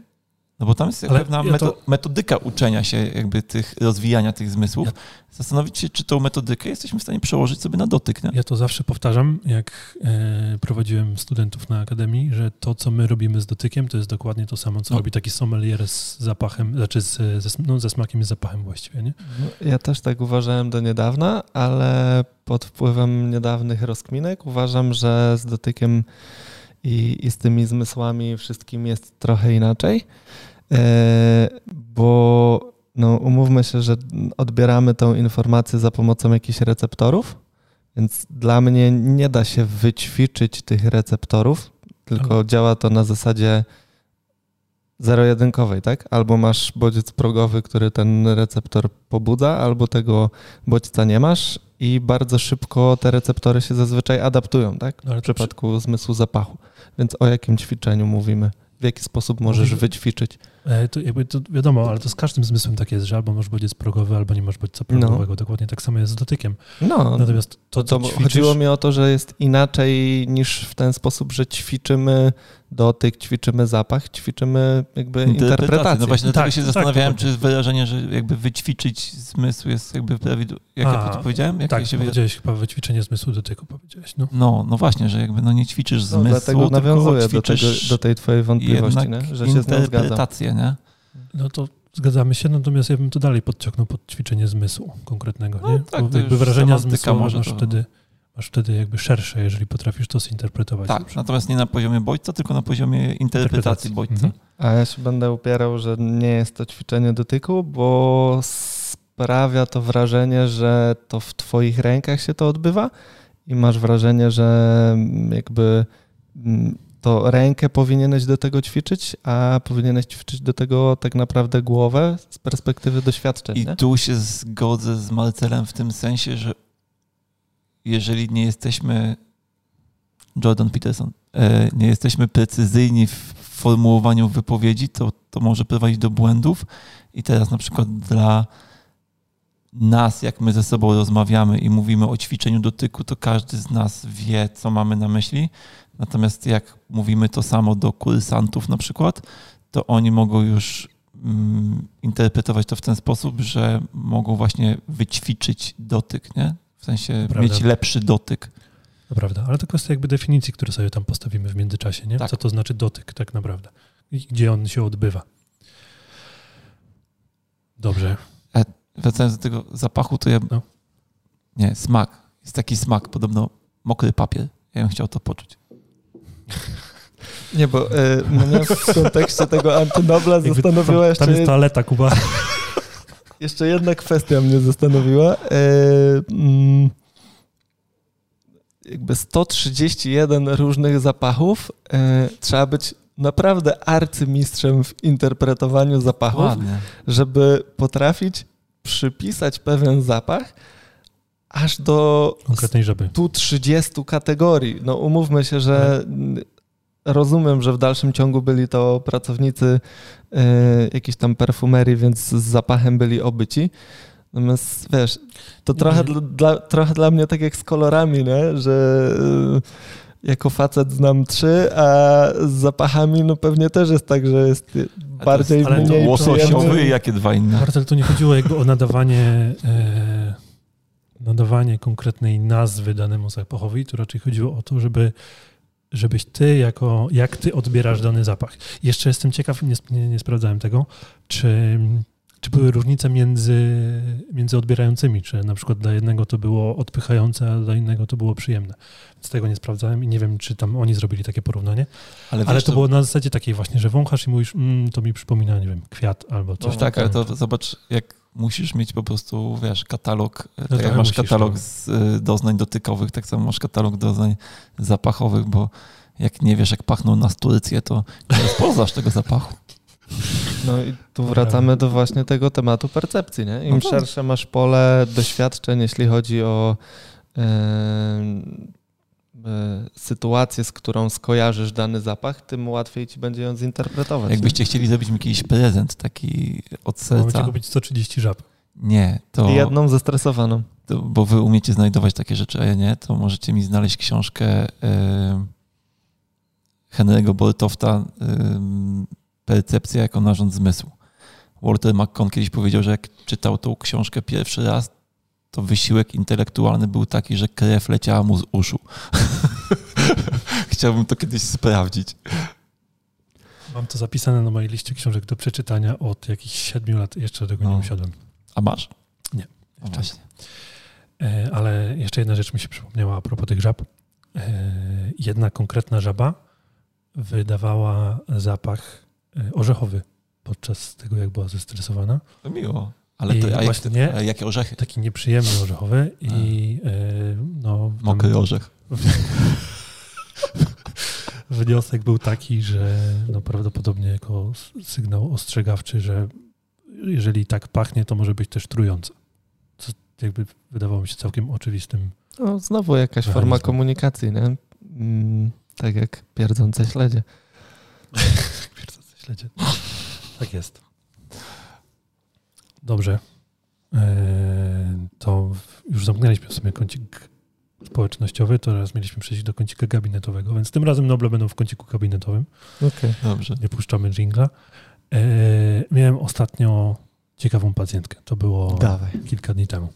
[0.59, 4.49] no bo tam jest Ale pewna ja to- metodyka uczenia się, jakby tych, rozwijania tych
[4.51, 4.87] zmysłów,
[5.31, 8.23] zastanowić się, czy tą metodykę jesteśmy w stanie przełożyć sobie na dotyk.
[8.23, 8.31] Nie?
[8.33, 13.41] Ja to zawsze powtarzam, jak e, prowadziłem studentów na akademii, że to, co my robimy
[13.41, 14.97] z dotykiem, to jest dokładnie to samo, co No.
[14.99, 19.13] robi taki sommelier z zapachem, znaczy z, ze, no, ze smakiem i zapachem właściwie, nie?
[19.39, 25.45] No, Ja też tak uważałem do niedawna, ale pod wpływem niedawnych rozkminek uważam, że z
[25.45, 26.03] dotykiem
[26.85, 30.05] i, i z tymi zmysłami wszystkim jest trochę inaczej,
[30.71, 33.95] e, bo no, umówmy się, że
[34.37, 37.37] odbieramy tą informację za pomocą jakichś receptorów,
[37.97, 41.71] więc dla mnie nie da się wyćwiczyć tych receptorów,
[42.05, 43.63] tylko działa to na zasadzie
[44.99, 46.07] zero-jedynkowej, tak?
[46.11, 50.29] Albo masz bodziec progowy, który ten receptor pobudza, albo tego
[50.67, 55.03] bodźca nie masz i bardzo szybko te receptory się zazwyczaj adaptują, tak?
[55.03, 56.57] No, ale W przypadku zmysłu zapachu.
[56.97, 58.51] Więc o jakim ćwiczeniu mówimy?
[58.79, 60.39] W jaki sposób możesz wyćwiczyć?
[60.65, 63.49] E, to jakby to wiadomo, ale to z każdym zmysłem tak jest, że albo masz
[63.49, 65.35] bodziec progowy, albo nie masz bodźca progowego.
[65.35, 66.55] Dokładnie tak samo jest z dotykiem.
[66.81, 70.93] No, Natomiast to, to, ćwiczysz, chodziło mi o to, że jest inaczej niż w ten
[70.93, 72.31] sposób, że ćwiczymy
[72.71, 75.99] dotyk, ćwiczymy zapach, ćwiczymy jakby interpretację.
[75.99, 77.35] No właśnie, dlatego Tak, się tak, zastanawiałem, dokładnie.
[77.35, 80.63] czy wyrażenie, że jakby wyćwiczyć zmysł jest jakby prawidłowo.
[80.75, 81.61] Jak ja A, to powiedziałem?
[81.61, 84.27] Jak tak, ja się powiedziałeś chyba wyćwiczenie zmysłu dotyku, powiedziałeś, no.
[84.31, 87.67] No, no właśnie, że jakby no nie ćwiczysz No, zmysłu, dlatego tylko nawiązuję do, tego,
[87.89, 89.35] do tej twojej wątpliwości, nie?
[89.35, 90.17] że się z nią zgadzam.
[90.55, 90.75] Nie?
[91.33, 95.71] No to zgadzamy się, natomiast ja bym to dalej podciągnął pod ćwiczenie zmysłu konkretnego, No
[95.73, 95.79] nie?
[95.79, 97.85] tak, Bo to jakby semantyka zmysłu może masz to- wtedy,
[98.37, 100.87] masz wtedy jakby szersze, jeżeli potrafisz to zinterpretować.
[100.87, 101.15] Tak, dobrze.
[101.15, 104.13] natomiast nie na poziomie bodźca, tylko na poziomie interpretacji bodźca.
[104.27, 104.33] Mhm.
[104.57, 110.47] A ja się będę upierał, że nie jest to ćwiczenie dotyku, bo sprawia to wrażenie,
[110.47, 112.89] że to w twoich rękach się to odbywa
[113.47, 114.97] i masz wrażenie, że
[115.31, 115.85] jakby
[116.45, 122.17] mm, to rękę powinieneś do tego ćwiczyć, a powinieneś ćwiczyć do tego tak naprawdę głowę
[122.29, 123.57] z perspektywy doświadczeń.
[123.57, 123.75] I nie?
[123.75, 126.51] tu się zgodzę z Marcelem w tym sensie, że
[127.85, 129.15] jeżeli nie jesteśmy
[130.43, 136.65] Jordan Peterson, e, nie jesteśmy precyzyjni w formułowaniu wypowiedzi, to, to może prowadzić do błędów.
[137.13, 138.45] I teraz na przykład dla
[139.73, 144.05] nas, jak my ze sobą rozmawiamy i mówimy o ćwiczeniu dotyku, to każdy z nas
[144.05, 145.49] wie, co mamy na myśli.
[145.99, 149.21] Natomiast jak mówimy to samo do kursantów na przykład,
[149.71, 150.89] to oni mogą już
[151.23, 156.55] mm, interpretować to w ten sposób, że mogą właśnie wyćwiczyć dotyk, nie?
[156.77, 157.41] W sensie Prawda.
[157.41, 158.51] mieć lepszy dotyk.
[159.09, 162.17] To prawda, ale to kwestia jakby definicji, które sobie tam postawimy w międzyczasie, nie?
[162.17, 162.29] Tak.
[162.29, 163.69] Co to znaczy dotyk tak naprawdę
[164.11, 165.21] i gdzie on się odbywa.
[167.77, 168.17] Dobrze.
[168.97, 170.61] Wracając do tego zapachu, to ja No.
[171.57, 172.21] Nie, smak.
[172.41, 173.49] Jest taki smak, podobno
[173.83, 174.47] mokry papier.
[174.73, 175.57] Ja bym chciał to poczuć.
[177.53, 182.11] Nie, bo y, mnie w kontekście tego antynobla zastanowiła tam, jeszcze, tam jest toaleta, Kuba.
[183.39, 185.33] jeszcze jedna kwestia mnie zastanowiła.
[185.33, 185.37] Y,
[186.31, 186.89] mm,
[188.85, 191.71] jakby 131 różnych zapachów.
[191.93, 196.77] Y, trzeba być naprawdę arcymistrzem w interpretowaniu zapachów, Ładnie.
[197.07, 198.45] żeby potrafić
[198.83, 200.53] przypisać pewien zapach
[201.55, 203.09] aż do Konkretnej żaby.
[203.13, 204.81] tu 30 kategorii.
[204.83, 206.43] No umówmy się, że mm,
[207.05, 209.65] rozumiem, że w dalszym ciągu byli to pracownicy
[210.33, 210.37] y,
[210.93, 213.69] jakiejś tam perfumerii, więc z zapachem byli obyci.
[214.33, 215.19] Natomiast wiesz,
[215.63, 216.21] to trochę, Nie.
[216.21, 218.57] dla, trochę dla mnie tak jak z kolorami, nie?
[218.57, 219.09] że
[220.23, 224.71] y, jako facet znam trzy, a z zapachami no pewnie też jest tak, że jest
[225.25, 226.87] bardziej ale to mniej Łososiowy i przyjemny.
[226.87, 227.59] jakie dwa inne.
[227.59, 230.33] Marcel, tu nie chodziło jakby o nadawanie, e,
[231.19, 235.13] nadawanie konkretnej nazwy danemu zapachowi, tu raczej chodziło o to, żeby
[235.91, 238.57] żebyś ty jako, jak ty odbierasz dany zapach.
[238.83, 240.85] Jeszcze jestem ciekaw, nie, nie, nie sprawdzałem tego,
[241.27, 241.79] czy,
[242.39, 243.71] czy były różnice między,
[244.33, 248.35] między odbierającymi, czy na przykład dla jednego to było odpychające, a dla innego to było
[248.35, 248.73] przyjemne.
[249.15, 251.85] Więc tego nie sprawdzałem i nie wiem, czy tam oni zrobili takie porównanie.
[252.31, 255.01] Ale, Ale wiesz, to było na zasadzie takiej właśnie, że wąchasz i mówisz, mm, to
[255.01, 258.93] mi przypomina, nie wiem, kwiat albo coś No tak, ale to zobacz, jak musisz mieć
[258.93, 261.59] po prostu, wiesz, katalog, tak trochę jak masz katalog no.
[261.59, 264.35] z y, doznań dotykowych, tak samo masz katalog doznań
[264.79, 265.69] zapachowych, bo
[266.19, 269.53] jak nie wiesz, jak pachną na sturycję, to nie rozpoznasz tego zapachu.
[270.65, 273.63] No i tu wracamy do właśnie tego tematu percepcji, nie?
[273.63, 273.89] Im No tak.
[273.89, 276.77] szersze masz pole doświadczeń, jeśli chodzi o
[277.37, 277.43] e,
[279.97, 284.31] sytuację, z którą skojarzysz dany zapach, tym łatwiej ci będzie ją zinterpretować.
[284.31, 288.43] Jakbyście chcieli zrobić mi jakiś prezent taki od serca, ci kupić 130 żab.
[288.75, 290.63] nie, to, I jedną zestresowaną.
[290.85, 294.65] to, bo wy umiecie znajdować takie rzeczy, a ja nie, to możecie mi znaleźć książkę
[294.65, 294.69] y,
[296.97, 300.91] Henry'ego Boltofta y, Percepcja jako narząd zmysłu.
[301.61, 304.89] Walter McCon kiedyś powiedział, że jak czytał tą książkę pierwszy raz,
[305.51, 308.79] to wysiłek intelektualny był taki, że krew leciała mu z uszu.
[310.73, 312.15] Chciałbym to kiedyś sprawdzić.
[313.73, 317.15] Mam to zapisane na mojej liście książek do przeczytania od jakichś 7 lat.
[317.17, 317.77] Jeszcze do tego nie No.
[317.77, 318.11] usiadłem.
[318.55, 318.89] A masz?
[319.33, 319.47] Nie.
[319.81, 320.19] O, właśnie.
[321.21, 323.81] E, ale jeszcze jedna rzecz mi się przypomniała a propos tych żab.
[324.35, 324.41] E,
[325.19, 326.33] jedna konkretna żaba
[327.15, 329.05] wydawała zapach
[329.37, 330.01] e, orzechowy
[330.43, 332.19] podczas tego, jak była zestresowana.
[332.43, 332.91] To miło.
[333.17, 334.13] Ale I to, a jak, właśnie nie.
[334.15, 334.75] a jakie orzechy?
[334.75, 336.79] Taki nieprzyjemny orzechowy i
[337.63, 337.91] no...
[338.01, 338.71] Mokry orzech.
[341.49, 342.97] Wniosek był taki, że
[343.29, 344.51] no prawdopodobnie jako
[344.83, 346.27] sygnał ostrzegawczy, że
[347.03, 349.13] jeżeli tak pachnie, to może być też trujące.
[349.77, 352.09] Co jakby wydawało mi się całkiem oczywistym.
[352.39, 353.65] No, znowu jakaś forma Mechanizm.
[353.65, 354.55] komunikacji, nie?
[354.99, 357.23] Mm, tak jak pierdzące śledzie.
[359.25, 359.49] Śledzie.
[360.39, 360.81] Tak jest.
[362.83, 363.19] Dobrze.
[363.93, 363.99] Eee,
[365.19, 365.51] To
[365.91, 367.29] już zamknęliśmy sobie kącik
[367.85, 371.85] społecznościowy, to teraz mieliśmy przejść do kącika gabinetowego, więc tym razem Noble będą w kąciku
[371.91, 372.45] gabinetowym.
[372.77, 373.13] Okej.
[373.23, 373.55] Dobrze.
[373.61, 374.49] Nie puszczamy jingla.
[375.11, 376.97] Eee, Miałem ostatnio
[377.37, 378.21] ciekawą pacjentkę.
[378.25, 379.11] To było Dawaj.
[379.27, 379.89] kilka dni temu.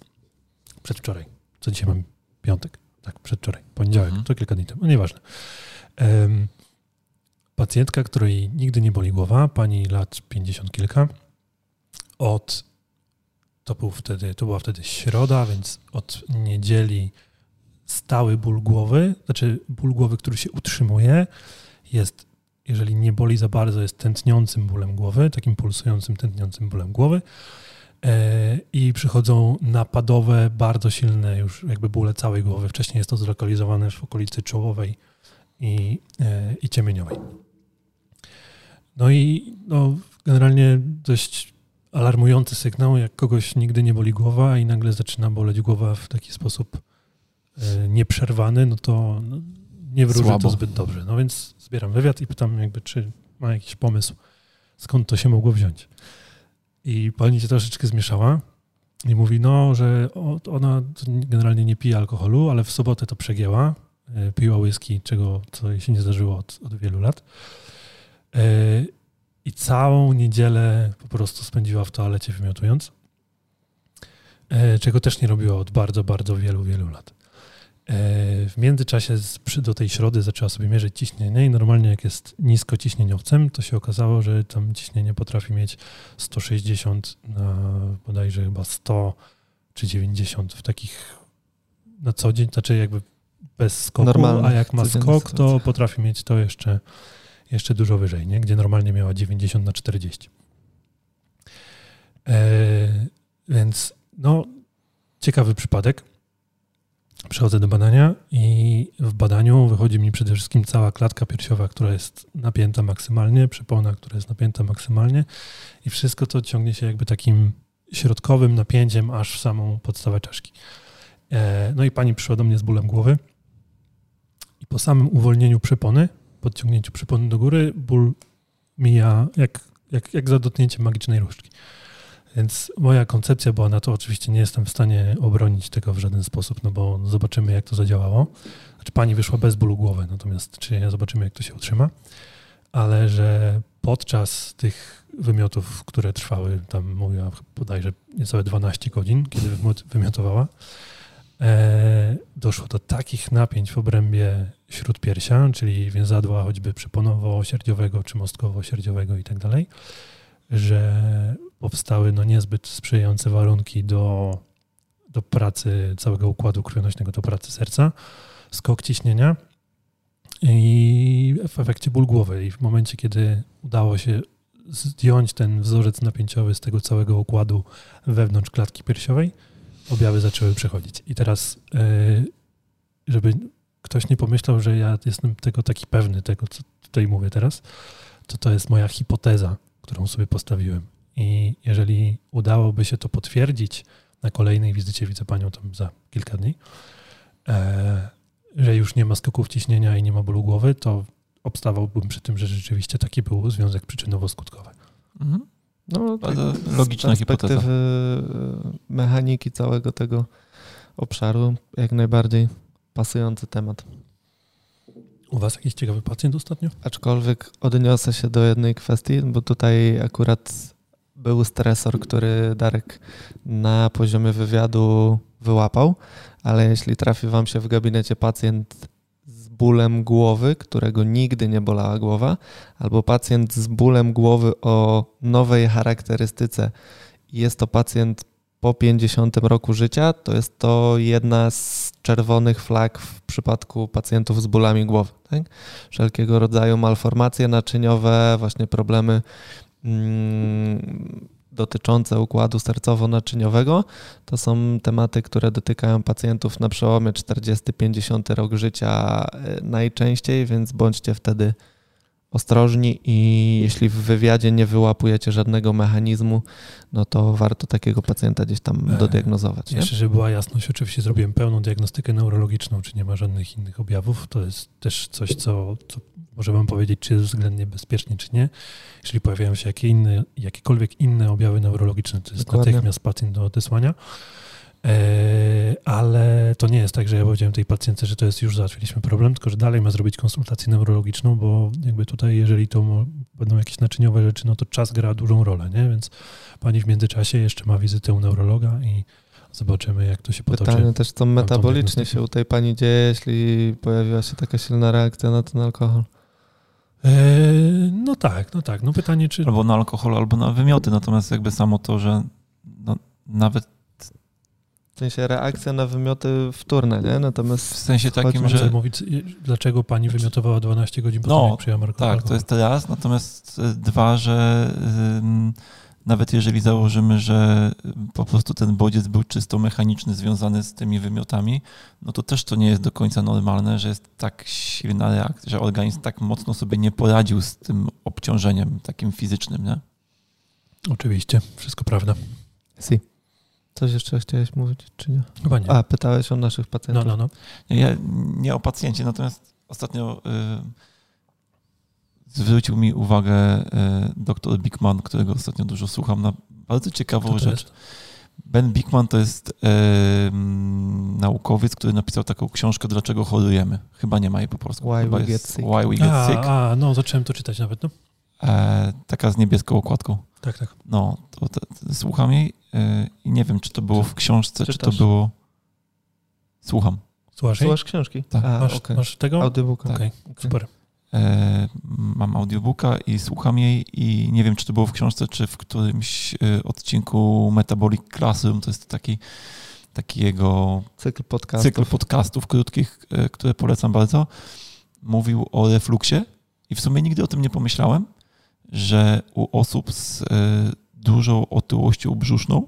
[0.83, 1.25] Przedwczoraj.
[1.59, 2.03] Co dzisiaj mam?
[2.41, 2.77] Piątek.
[3.01, 3.61] Tak, przedwczoraj.
[3.75, 4.09] Poniedziałek.
[4.09, 4.23] Mhm.
[4.25, 4.81] To kilka dni temu.
[4.81, 5.19] No nieważne.
[5.95, 6.47] Em,
[7.55, 11.07] pacjentka, której nigdy nie boli głowa, pani lat 50 kilka.
[12.19, 12.63] Od,
[13.63, 17.11] to, był wtedy, to była wtedy środa, więc od niedzieli
[17.91, 21.27] stały ból głowy, znaczy ból głowy, który się utrzymuje,
[21.93, 22.27] jest,
[22.67, 27.21] jeżeli nie boli za bardzo, jest tętniącym bólem głowy, takim pulsującym, tętniącym bólem głowy.
[28.05, 32.69] E, I przychodzą napadowe, bardzo silne już jakby bóle całej głowy.
[32.69, 34.95] Wcześniej jest to zlokalizowane w okolicy czołowej
[35.59, 37.17] i, e, i ciemieniowej.
[38.97, 41.53] No i no, generalnie dość
[41.91, 46.31] alarmujący sygnał, jak kogoś nigdy nie boli głowa i nagle zaczyna boleć głowa w taki
[46.31, 46.81] sposób
[47.89, 49.21] nieprzerwany, no to
[49.93, 50.39] nie wróży Słabo.
[50.39, 51.05] to zbyt dobrze.
[51.05, 54.15] No więc zbieram wywiad i pytam jakby, czy ma jakiś pomysł,
[54.77, 55.89] skąd to się mogło wziąć.
[56.85, 58.41] I pani się troszeczkę zmieszała
[59.05, 60.09] i mówi, no, że
[60.51, 63.75] ona generalnie nie pije alkoholu, ale w sobotę to przegięła.
[64.15, 67.23] E, Piła whisky, czego co jej się nie zdarzyło od, od wielu lat.
[68.35, 68.41] E,
[69.45, 72.91] I całą niedzielę po prostu spędziła w toalecie wymiotując,
[74.81, 77.13] czego też nie robiła od bardzo, bardzo wielu, wielu lat.
[77.89, 79.15] E, W międzyczasie
[79.57, 83.77] do tej środy zaczęła sobie mierzyć ciśnienie i normalnie jak jest nisko ciśnieniowcem, to się
[83.77, 85.77] okazało, że tam ciśnienie potrafi mieć
[86.17, 87.55] 160 na
[88.07, 89.13] bodajże chyba 100
[89.73, 91.19] czy 90 w takich
[92.01, 93.01] na co dzień, znaczy jakby
[93.57, 96.79] bez skoku, Normalny, a jak ma skok, to potrafi mieć to jeszcze,
[97.51, 98.39] jeszcze dużo wyżej, nie?
[98.39, 100.29] gdzie normalnie miała 90 na 40.
[102.27, 103.07] E,
[103.49, 104.45] więc no,
[105.19, 106.03] ciekawy przypadek.
[107.27, 112.27] Przechodzę do badania i w badaniu wychodzi mi przede wszystkim cała klatka piersiowa, która jest
[112.35, 115.25] napięta maksymalnie, przepona, która jest napięta maksymalnie
[115.85, 117.51] i wszystko to ciągnie się jakby takim
[117.93, 120.51] środkowym napięciem aż w samą podstawę czaszki.
[121.31, 123.17] E, No i pani przyszła do mnie z bólem głowy
[124.61, 126.09] i po samym uwolnieniu przepony,
[126.41, 128.13] podciągnięciu przepony do góry, ból
[128.77, 129.59] mija jak,
[129.91, 131.49] jak, jak za dotknięciem magicznej różdżki.
[132.35, 136.23] Więc moja koncepcja była na to, oczywiście nie jestem w stanie obronić tego w żaden
[136.23, 138.27] sposób, no bo zobaczymy, jak to zadziałało.
[138.75, 141.89] Znaczy, pani wyszła bez bólu głowy, natomiast czy zobaczymy, jak to się utrzyma.
[142.71, 149.83] Ale że podczas tych wymiotów, które trwały, tam mówiła bodajże niecałe 12 godzin, kiedy wymiot-
[149.85, 150.47] wymiotowała,
[151.41, 159.23] e, doszło do takich napięć w obrębie śródpiersia, czyli więzadła choćby przeponowo-sierdziowego czy mostkowo-sierdziowego i
[159.23, 159.67] tak dalej,
[160.49, 164.37] że powstały no niezbyt sprzyjające warunki do,
[165.09, 167.91] do pracy całego układu krwionośnego, do pracy serca,
[168.51, 169.35] skok ciśnienia
[170.41, 172.45] i w efekcie ból głowy.
[172.45, 174.21] I w momencie, kiedy udało się
[174.69, 177.63] zdjąć ten wzorzec napięciowy z tego całego układu
[178.07, 179.31] wewnątrz klatki piersiowej,
[179.89, 181.03] objawy zaczęły przechodzić.
[181.07, 182.25] I teraz, yy,
[183.07, 183.33] żeby
[183.81, 187.61] ktoś nie pomyślał, że ja jestem tego taki pewny, tego co tutaj mówię teraz,
[188.27, 190.81] to to jest moja hipoteza, którą sobie postawiłem.
[191.19, 193.85] I jeżeli udałoby się to potwierdzić
[194.23, 196.55] na kolejnej wizycie, widzę panią tam za kilka dni,
[197.47, 198.09] e,
[198.55, 201.05] że już nie ma skoków ciśnienia i nie ma bólu głowy, to
[201.43, 204.69] obstawałbym przy tym, że rzeczywiście taki był związek przyczynowo-skutkowy.
[205.21, 205.45] Mhm.
[205.87, 207.71] No, tak, Bardzo z logiczna perspektywy hipoteza.
[207.71, 210.25] e, mechaniki całego tego
[210.97, 212.47] obszaru, jak najbardziej
[212.93, 213.83] pasujący temat.
[215.31, 216.69] U was jakiś ciekawy pacjent ostatnio?
[216.83, 220.73] Aczkolwiek odniosę się do jednej kwestii, bo tutaj akurat
[221.19, 222.99] był stresor, który Darek
[223.45, 225.95] na poziomie wywiadu wyłapał,
[226.43, 228.87] ale jeśli trafi wam się w gabinecie pacjent
[229.27, 232.37] z bólem głowy, którego nigdy nie bolała głowa,
[232.79, 236.71] albo pacjent z bólem głowy o nowej charakterystyce
[237.33, 238.23] jest to pacjent
[238.59, 244.47] po 50 roku życia, to jest to jedna z czerwonych flag w przypadku pacjentów z
[244.47, 245.11] bólami głowy.
[245.29, 245.43] Tak?
[245.89, 249.21] Wszelkiego rodzaju malformacje naczyniowe, właśnie problemy
[251.51, 253.83] dotyczące układu sercowo-naczyniowego,
[254.25, 261.13] to są tematy, które dotykają pacjentów na przełomie 40-50 rok życia e, najczęściej, więc bądźcie
[261.13, 261.53] wtedy
[262.31, 266.41] ostrożni i jeśli w wywiadzie nie wyłapujecie żadnego mechanizmu,
[266.93, 269.71] no to warto takiego pacjenta gdzieś tam E, dodiagnozować.
[269.71, 269.77] Nie?
[269.77, 274.27] Jeszcze, żeby była jasność, oczywiście zrobiłem pełną diagnostykę neurologiczną, czy nie ma żadnych innych objawów.
[274.29, 275.99] To jest też coś, co, co
[276.37, 278.49] może wam powiedzieć, czy jest względnie bezpiecznie, czy nie.
[279.03, 282.71] Jeśli pojawiają się jakie inne, jakiekolwiek inne objawy neurologiczne, to jest Dokładnie.
[282.71, 283.93] natychmiast pacjent do odesłania.
[284.85, 288.55] E, ale to nie jest tak, że ja powiedziałem tej pacjentce, że to jest już
[288.55, 293.57] załatwiliśmy problem, tylko że dalej ma zrobić konsultację neurologiczną, bo jakby tutaj, jeżeli to będą
[293.57, 295.89] jakieś naczyniowe rzeczy, no to czas gra dużą rolę, nie?
[295.89, 296.09] Więc
[296.59, 299.05] pani w międzyczasie jeszcze ma wizytę u neurologa i
[299.51, 300.71] zobaczymy, jak to się potoczy.
[300.71, 305.31] Pytanie też, co metabolicznie się u tej pani dzieje, jeśli pojawiła się taka silna reakcja
[305.31, 306.03] na ten alkohol.
[307.05, 307.11] E,
[308.05, 308.83] no tak, no tak.
[308.83, 309.43] No pytanie, czy...
[309.45, 310.91] Albo na alkohol, albo na wymioty.
[310.91, 312.23] Natomiast jakby samo to, że
[312.85, 312.95] no,
[313.27, 313.67] nawet
[314.99, 317.17] W sensie reakcja na wymioty wtórne, nie?
[317.17, 319.03] w Natomiast sensie takim, że mówić,
[319.41, 322.17] dlaczego pani wymiotowała 12 godzin po No, przyjęła alkohol?
[322.17, 322.89] tak, to jest teraz.
[322.89, 324.67] Natomiast y, dwa, że
[325.17, 325.53] ym,
[326.05, 327.71] nawet jeżeli założymy, że
[328.13, 331.61] po prostu ten bodziec był czysto mechaniczny, związany z tymi wymiotami,
[332.01, 335.59] no to też to nie jest do końca normalne, że jest tak silna reakcja, że
[335.59, 339.77] organizm tak mocno sobie nie poradził z tym obciążeniem takim fizycznym, nie?
[340.89, 342.13] Oczywiście, wszystko prawda.
[342.79, 342.99] si.
[343.79, 345.21] Coś jeszcze chciałeś mówić, czy nie?
[345.43, 345.71] Chyba nie.
[345.71, 347.05] A, pytałeś o naszych no, pacjentów.
[347.05, 347.29] no, no.
[347.69, 347.95] Nie, ja,
[348.37, 350.61] nie o pacjencie, natomiast ostatnio y,
[352.27, 353.65] zwrócił mi uwagę y,
[354.15, 357.61] dr Bigman, którego ostatnio dużo słucham, na bardzo ciekawą rzecz.
[357.61, 357.73] jest?
[358.45, 359.53] Ben Bigman to jest y,
[360.27, 363.79] mm, naukowiec, który napisał taką książkę Dlaczego chorujemy.
[363.93, 364.93] Chyba nie ma jej po polsku.
[364.93, 365.59] Why Chyba we get sick.
[365.59, 366.45] Why we get A, sick.
[366.45, 367.89] a, no, zacząłem to czytać nawet, no.
[368.43, 370.17] E, taka z niebieską okładką.
[370.41, 370.75] Tak, tak.
[370.85, 372.58] No, to, to, to słucham jej
[373.25, 374.97] i nie wiem, czy to było w książce, czy to Czytasz?
[374.97, 375.29] było...
[376.61, 376.97] Słucham.
[377.35, 377.59] Słuchasz?
[377.59, 378.23] Słuchasz książki?
[378.23, 378.45] Tak.
[378.45, 378.97] A, Masz, okej.
[378.97, 379.41] masz tego?
[379.43, 379.93] Audiobooka.
[379.93, 380.67] Okej, super.
[381.13, 385.47] E, mam audiobooka i słucham jej i nie wiem, czy to było w książce, czy
[385.47, 388.61] w którymś e, odcinku Metabolic Classroom.
[388.61, 389.17] To jest taki
[389.93, 391.63] taki jego Cykl podcastów.
[391.63, 394.27] cykl podcastów krótkich, e, które polecam bardzo.
[395.01, 396.15] Mówił o refluksie
[396.69, 398.05] i w sumie nigdy o tym nie pomyślałem,
[398.71, 400.25] że u osób z e,
[400.99, 402.67] dużą otyłością brzuszną,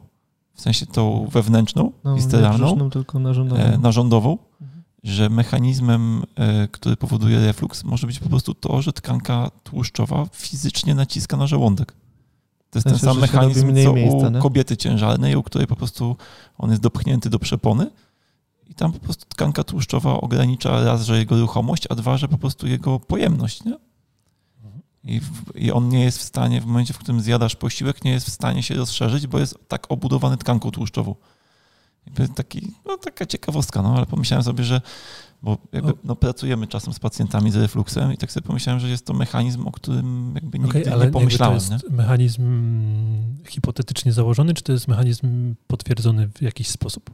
[0.54, 3.62] w sensie tą wewnętrzną, no, wisteralną, tylko narządową.
[3.62, 4.84] e, narządową, Mhm.
[5.04, 10.96] że mechanizmem, e, który powoduje refluks, może być po prostu to, że tkanka tłuszczowa fizycznie
[10.96, 11.94] naciska na żołądek.
[12.70, 14.40] To jest sensie, ten sam mechanizm, co miejsca, u nie?
[14.40, 16.16] kobiety ciężarnej, u której po prostu
[16.58, 17.92] on jest dopchnięty do przepony
[18.70, 22.38] i tam po prostu tkanka tłuszczowa ogranicza raz, że jego ruchomość, a dwa, że po
[22.38, 23.78] prostu jego pojemność, nie?
[25.04, 28.12] I, w, I on nie jest w stanie, w momencie, w którym zjadasz posiłek, nie
[28.12, 31.16] jest w stanie się rozszerzyć, bo jest tak obudowany tkanką tłuszczową.
[32.06, 34.82] Jakby taki, no taka ciekawostka, no ale pomyślałem sobie, że
[35.44, 39.06] bo jakby, no, pracujemy czasem z pacjentami z refluksem i tak sobie pomyślałem, że jest
[39.06, 41.60] to mechanizm, o którym jakby nigdy Okej, ale nie pomyślałem.
[41.60, 41.74] to nie?
[41.74, 47.12] jest mechanizm mm, hipotetycznie założony, czy to jest mechanizm potwierdzony w jakiś sposób?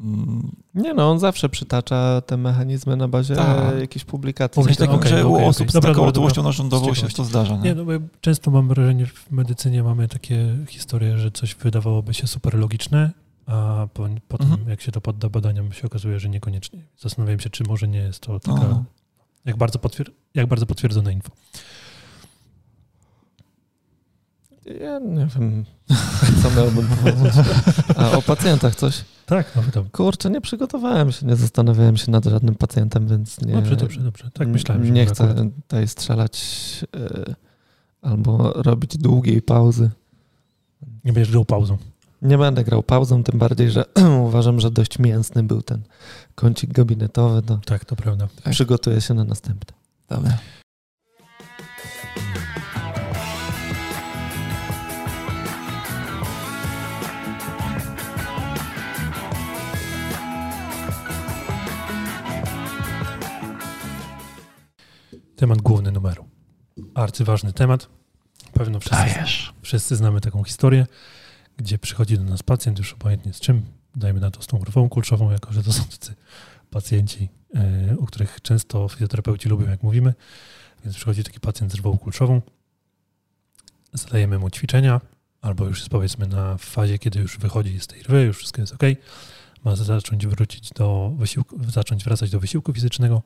[0.00, 3.80] Mm, Nie no, on zawsze przytacza te mechanizmy na bazie Tak.
[3.80, 4.62] jakiejś publikacji.
[4.62, 5.70] Okej, takim, okej, że u osób okej.
[5.70, 7.56] z Dobra, taką otyłością narządową się to zdarza.
[7.56, 7.62] Nie?
[7.62, 12.14] Nie, no bo ja często mam wrażenie, w medycynie mamy takie historie, że coś wydawałoby
[12.14, 13.10] się super logiczne,
[13.46, 14.68] a po, potem Mhm.
[14.68, 16.82] jak się to podda badaniom, się okazuje, że niekoniecznie.
[16.98, 18.84] Zastanawiam się, czy może nie jest to taka, No.
[19.44, 21.30] jak, bardzo potwier- jak bardzo potwierdzone info.
[24.80, 25.64] Ja nie wiem,
[26.42, 27.32] co miałbym powiedzieć.
[27.96, 29.04] A o pacjentach coś?
[29.26, 29.88] Tak, no tam.
[29.90, 33.52] Kurczę, nie przygotowałem się, nie zastanawiałem się nad żadnym pacjentem, więc nie...
[33.54, 34.30] Dobrze, dobrze, dobrze.
[34.30, 34.94] Tak myślałem.
[34.94, 36.44] Nie chcę akurat- tutaj strzelać
[36.96, 37.34] y,
[38.02, 39.90] albo robić długiej pauzy.
[41.04, 41.78] Nie będziesz grał pauzą.
[42.22, 43.84] Nie będę grał pauzą, tym bardziej, że
[44.28, 45.82] uważam, że dość mięsny był ten
[46.34, 47.42] kącik gabinetowy.
[47.48, 48.28] No, Tak, to prawda.
[48.42, 48.52] Tak.
[48.52, 49.76] Przygotuję się na następny.
[50.08, 50.38] Dobra.
[65.36, 66.24] Temat główny numeru.
[66.94, 67.88] Arcyważny temat.
[68.52, 69.14] Pewno wszyscy,
[69.62, 70.86] wszyscy znamy taką historię,
[71.56, 73.62] gdzie przychodzi do nas pacjent, już obojętnie z czym,
[73.96, 76.14] dajmy na to z tą rwą kulczową, jako że to są tacy
[76.70, 80.14] pacjenci, yy, u których często fizjoterapeuci lubią, jak mówimy.
[80.84, 82.42] Więc przychodzi taki pacjent z rwą kulczową,
[83.92, 85.00] zadajemy mu ćwiczenia,
[85.40, 88.74] albo już jest powiedzmy na fazie, kiedy już wychodzi z tej rwy, już wszystko jest
[88.74, 88.82] ok,
[89.64, 93.22] ma zacząć wrócić do wysiłku, zacząć wracać do wysiłku fizycznego,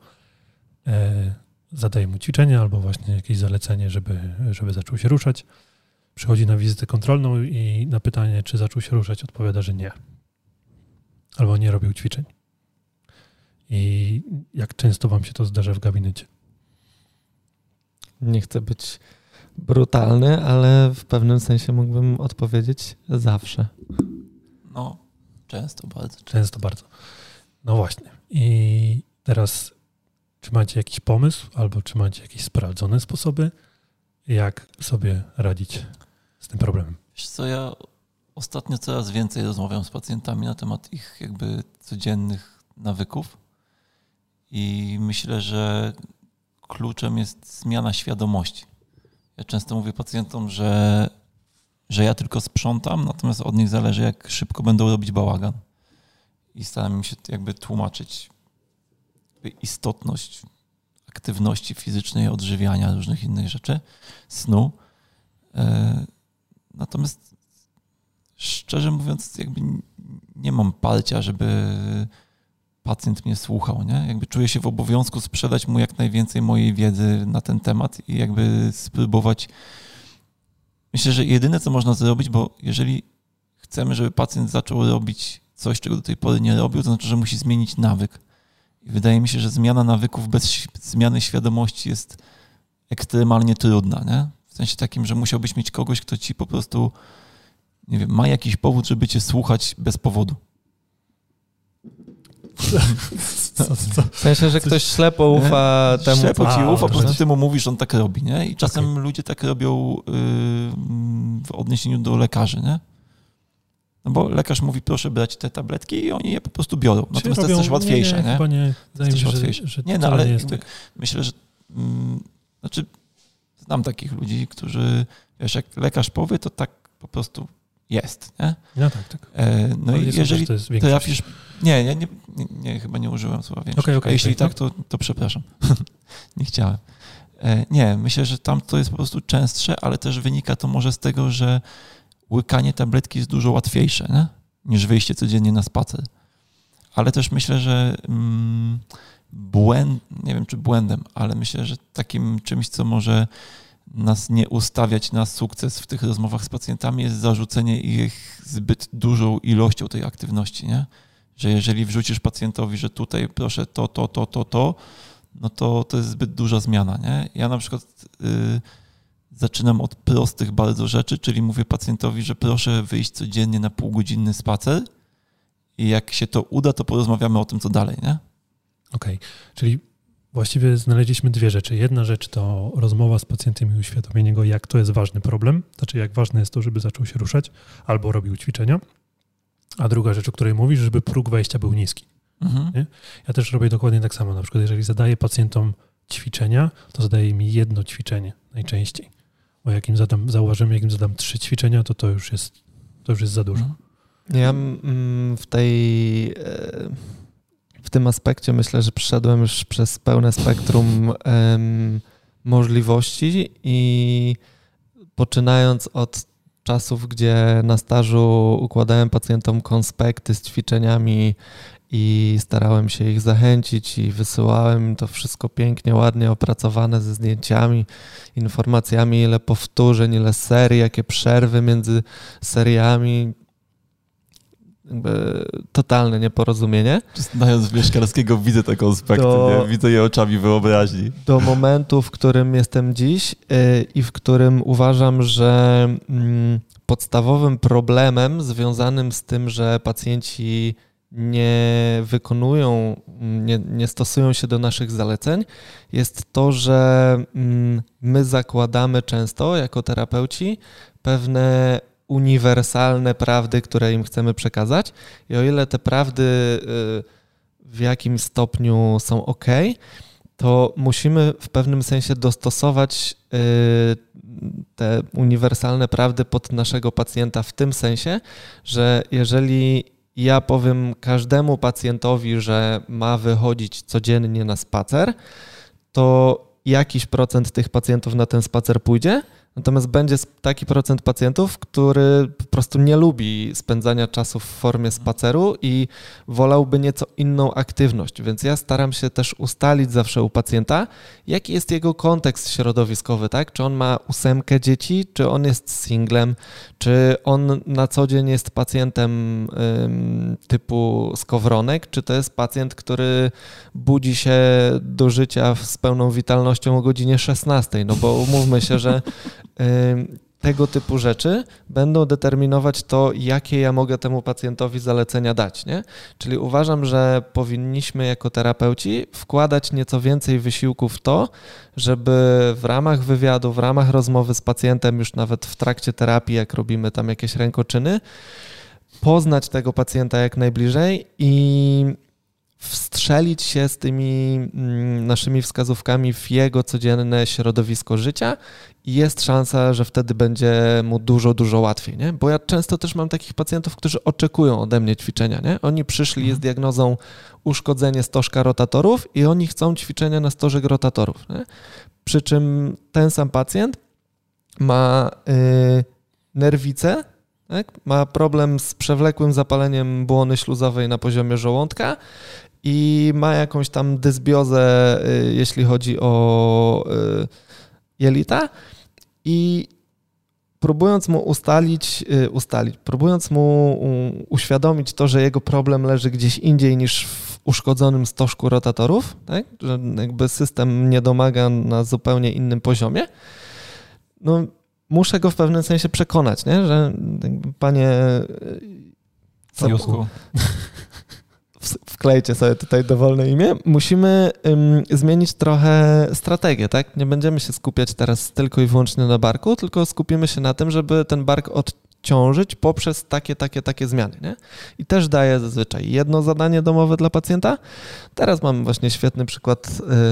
[0.87, 1.33] e,
[1.71, 4.19] zadaje mu ćwiczenie albo właśnie jakieś zalecenie, żeby,
[4.51, 5.45] żeby zaczął się ruszać.
[6.15, 9.91] Przychodzi na wizytę kontrolną i na pytanie, czy zaczął się ruszać, odpowiada, że nie.
[11.37, 12.25] Albo nie robił ćwiczeń.
[13.69, 14.21] I
[14.53, 16.25] jak często wam się to zdarza w gabinecie?
[18.21, 18.99] Nie chcę być
[19.57, 23.67] brutalny, ale w pewnym sensie mógłbym odpowiedzieć zawsze.
[24.73, 24.97] No,
[25.47, 26.21] często bardzo.
[26.23, 26.85] Często bardzo.
[27.63, 28.11] No właśnie.
[28.29, 29.73] I teraz,
[30.41, 33.51] czy macie jakiś pomysł, albo czy macie jakieś sprawdzone sposoby,
[34.27, 35.85] jak sobie radzić
[36.39, 36.95] z tym problemem?
[37.15, 37.71] Wiesz co, ja
[38.35, 43.37] ostatnio coraz więcej rozmawiam z pacjentami na temat ich jakby codziennych nawyków
[44.51, 45.93] i myślę, że
[46.61, 48.65] kluczem jest zmiana świadomości.
[49.37, 51.09] Ja często mówię pacjentom, że,
[51.89, 55.53] że ja tylko sprzątam, natomiast od nich zależy, jak szybko będą robić bałagan.
[56.55, 58.29] I staram się jakby tłumaczyć
[59.61, 60.41] istotność
[61.09, 63.79] aktywności fizycznej, odżywiania, różnych innych rzeczy,
[64.27, 64.71] snu.
[65.55, 66.05] E,
[66.73, 67.35] Natomiast
[68.35, 69.61] szczerze mówiąc, jakby
[70.35, 71.47] nie mam parcia, żeby
[72.83, 74.05] pacjent mnie słuchał, nie?
[74.07, 78.17] Jakby czuję się w obowiązku sprzedać mu jak najwięcej mojej wiedzy na ten temat i
[78.17, 79.49] jakby spróbować.
[80.93, 83.03] Myślę, że jedyne, co można zrobić, bo jeżeli
[83.57, 87.15] chcemy, żeby pacjent zaczął robić coś, czego do tej pory nie robił, to znaczy, że
[87.15, 88.19] musi zmienić nawyk.
[88.89, 92.17] I wydaje mi się, że zmiana nawyków bez zmiany świadomości jest
[92.89, 94.27] ekstremalnie trudna, nie?
[94.47, 96.91] W sensie takim, że musiałbyś mieć kogoś, kto ci po prostu,
[97.87, 100.35] nie wiem, ma jakiś powód, żeby cię słuchać bez powodu.
[103.53, 104.01] Co, co?
[104.11, 107.35] W sensie, że ktoś ślepo ufa temu, Ślepo ci A, ufa, po prostu ty mu
[107.35, 108.45] mówisz, on tak robi, nie?
[108.45, 110.13] I czasem ludzie tak robią yy,
[111.45, 112.79] w odniesieniu do lekarzy, nie?
[114.05, 117.01] No bo lekarz mówi, proszę brać te tabletki i oni je po prostu biorą.
[117.01, 118.23] Czy Natomiast to jest robią- też łatwiejsze, nie?
[118.23, 118.33] nie?
[118.33, 118.73] Chyba nie.
[118.93, 119.67] Wydaje mi też się, że, łatwiejsze.
[119.67, 120.65] że Nie, no ale nie jest tak.
[120.95, 121.31] Myślę, że
[121.75, 122.23] mm,
[122.59, 122.85] znaczy
[123.65, 125.05] znam takich ludzi, którzy,
[125.39, 126.69] wiesz, jak lekarz powie, to tak
[126.99, 127.47] po prostu
[127.89, 128.55] jest, nie?
[128.75, 129.27] No tak, tak.
[129.33, 131.23] E, no i nie jeżeli że to jest trafisz...
[131.63, 133.85] Nie, ja nie, nie, nie, chyba nie użyłem słowa większość.
[133.85, 135.41] Okej, okej, A jeśli tak, to, to przepraszam.
[136.37, 136.77] nie chciałem.
[137.43, 140.91] E, nie, myślę, że tam to jest po prostu częstsze, ale też wynika to może
[140.91, 141.61] z tego, że
[142.31, 144.27] łykanie tabletki jest dużo łatwiejsze, nie?
[144.65, 146.03] niż wyjście codziennie na spacer.
[146.95, 148.79] Ale też myślę, że mm,
[149.33, 153.27] błęd, nie wiem czy błędem, ale myślę, że takim czymś, co może
[153.93, 159.37] nas nie ustawiać na sukces w tych rozmowach z pacjentami, jest zarzucenie ich zbyt dużą
[159.37, 160.85] ilością tej aktywności, nie?
[161.37, 164.75] Że jeżeli wrzucisz pacjentowi, że tutaj proszę to, to, to, to, to,
[165.35, 167.29] no to to jest zbyt duża zmiana, nie?
[167.35, 167.83] Ja na przykład
[168.21, 168.61] y,
[169.39, 174.83] zaczynam od prostych bardzo rzeczy, czyli mówię pacjentowi, że proszę wyjść codziennie na półgodzinny spacer
[175.77, 178.17] i jak się to uda, to porozmawiamy o tym, co dalej, nie?
[178.91, 179.27] Okej, okay.
[179.55, 179.79] czyli
[180.33, 181.75] właściwie znaleźliśmy dwie rzeczy.
[181.75, 185.97] Jedna rzecz to rozmowa z pacjentem i uświadomienie go, jak to jest ważny problem, znaczy
[185.97, 187.51] jak ważne jest to, żeby zaczął się ruszać
[187.85, 188.79] albo robił ćwiczenia.
[189.77, 192.05] A druga rzecz, o której mówisz, żeby próg wejścia był niski.
[192.41, 192.85] Mhm.
[193.27, 194.33] Ja też robię dokładnie tak samo.
[194.33, 195.73] Na przykład, jeżeli zadaję pacjentom
[196.11, 199.18] ćwiczenia, to zadaję mi jedno ćwiczenie najczęściej.
[199.65, 202.63] Bo jak im zadam, zauważymy, jak im zadam trzy ćwiczenia, to to już jest,
[203.03, 203.63] to już jest za dużo.
[203.63, 203.89] Mhm.
[204.33, 206.35] Ja mm, w tej e,
[207.83, 212.01] w tym aspekcie myślę, że przeszedłem już przez pełne spektrum um,
[212.43, 214.35] możliwości i
[215.15, 216.25] poczynając od
[216.63, 221.35] czasów, gdzie na stażu układałem pacjentom konspekty z ćwiczeniami
[221.91, 227.85] i starałem się ich zachęcić i wysyłałem to wszystko pięknie, ładnie opracowane ze zdjęciami,
[228.35, 232.03] informacjami, ile powtórzeń, ile serii, jakie przerwy między
[232.41, 233.33] seriami
[234.85, 237.01] jakby totalne nieporozumienie.
[237.15, 241.11] Znając Mieszkarskiego widzę taką aspekt, do, widzę je oczami wyobraźni.
[241.25, 248.41] Do momentu, w którym jestem dziś yy, i w którym uważam, że yy, podstawowym problemem
[248.41, 250.75] związanym z tym, że pacjenci
[251.11, 255.45] nie wykonują, nie, nie, stosują się do naszych zaleceń,
[255.93, 260.57] jest to, że mm, my zakładamy często jako terapeuci
[261.01, 264.93] pewne uniwersalne prawdy, które im chcemy przekazać.
[265.29, 267.03] I o ile te prawdy y,
[267.59, 269.45] w jakimś stopniu są ok,
[270.37, 273.95] to musimy w pewnym sensie dostosować y,
[274.75, 278.19] te uniwersalne prawdy pod naszego pacjenta w tym sensie,
[278.63, 279.83] że jeżeli
[280.15, 285.13] ja powiem każdemu pacjentowi, że ma wychodzić codziennie na spacer,
[285.91, 289.21] to jakiś procent tych pacjentów na ten spacer pójdzie,
[289.59, 295.55] Natomiast będzie taki procent pacjentów, który po prostu nie lubi spędzania czasu w formie spaceru
[295.61, 295.87] i
[296.27, 298.21] wolałby nieco inną aktywność.
[298.21, 300.87] Więc ja staram się też ustalić zawsze u pacjenta,
[301.27, 303.53] jaki jest jego kontekst środowiskowy, tak?
[303.53, 306.35] Czy on ma ósemkę dzieci, czy on jest singlem,
[306.77, 309.47] czy on na co dzień jest pacjentem
[309.83, 313.31] ym, typu skowronek, czy to jest pacjent, który
[313.75, 314.39] budzi się
[314.81, 317.85] do życia z pełną witalnością o godzinie 16.
[317.85, 319.01] No bo umówmy się, że
[320.41, 325.65] tego typu rzeczy będą determinować to, jakie ja mogę temu pacjentowi zalecenia dać.
[325.65, 325.83] Nie?
[326.17, 331.29] Czyli uważam, że powinniśmy jako terapeuci wkładać nieco więcej wysiłku w to,
[331.77, 332.11] żeby
[332.57, 336.91] w ramach wywiadu, w ramach rozmowy z pacjentem, już nawet w trakcie terapii, jak robimy
[336.91, 337.99] tam jakieś rękoczyny,
[339.01, 341.85] poznać tego pacjenta jak najbliżej i
[342.59, 348.37] wstrzelić się z tymi mm, naszymi wskazówkami w jego codzienne środowisko życia
[348.93, 352.13] jest szansa, że wtedy będzie mu dużo, dużo łatwiej, nie?
[352.13, 355.59] Bo ja często też mam takich pacjentów, którzy oczekują ode mnie ćwiczenia, nie?
[355.61, 356.41] Oni przyszli z mhm.
[356.41, 356.97] diagnozą
[357.43, 361.43] uszkodzenie stożka rotatorów i oni chcą ćwiczenia na stożek rotatorów, nie?
[362.03, 363.77] Przy czym ten sam pacjent
[364.59, 365.33] ma yy,
[366.35, 367.03] nerwicę,
[367.47, 367.71] tak?
[367.85, 371.97] ma problem z przewlekłym zapaleniem błony śluzowej na poziomie żołądka
[372.63, 376.83] i ma jakąś tam dysbiozę, y, jeśli chodzi o
[377.23, 377.27] y,
[377.99, 378.49] jelita
[379.29, 379.67] i
[380.59, 383.79] próbując mu ustalić, y, ustalić, próbując mu
[384.29, 389.45] uświadomić to, że jego problem leży gdzieś indziej niż w uszkodzonym stożku rotatorów, tak?
[389.61, 393.07] że jakby system nie domaga na zupełnie innym poziomie,
[394.21, 394.43] no
[394.89, 396.67] muszę go w pewnym sensie przekonać, nie?
[396.67, 396.93] że
[397.59, 397.89] panie...
[399.51, 399.67] Co,
[401.85, 406.97] wklejcie sobie tutaj dowolne imię, musimy ym, zmienić trochę strategię, tak?
[406.97, 410.71] Nie będziemy się skupiać teraz tylko i wyłącznie na barku, tylko skupimy się na tym,
[410.71, 414.35] żeby ten bark odciążyć poprzez takie, takie, takie zmiany, nie?
[414.77, 417.57] I też daję zazwyczaj jedno zadanie domowe dla pacjenta.
[418.15, 419.67] Teraz mam właśnie świetny przykład,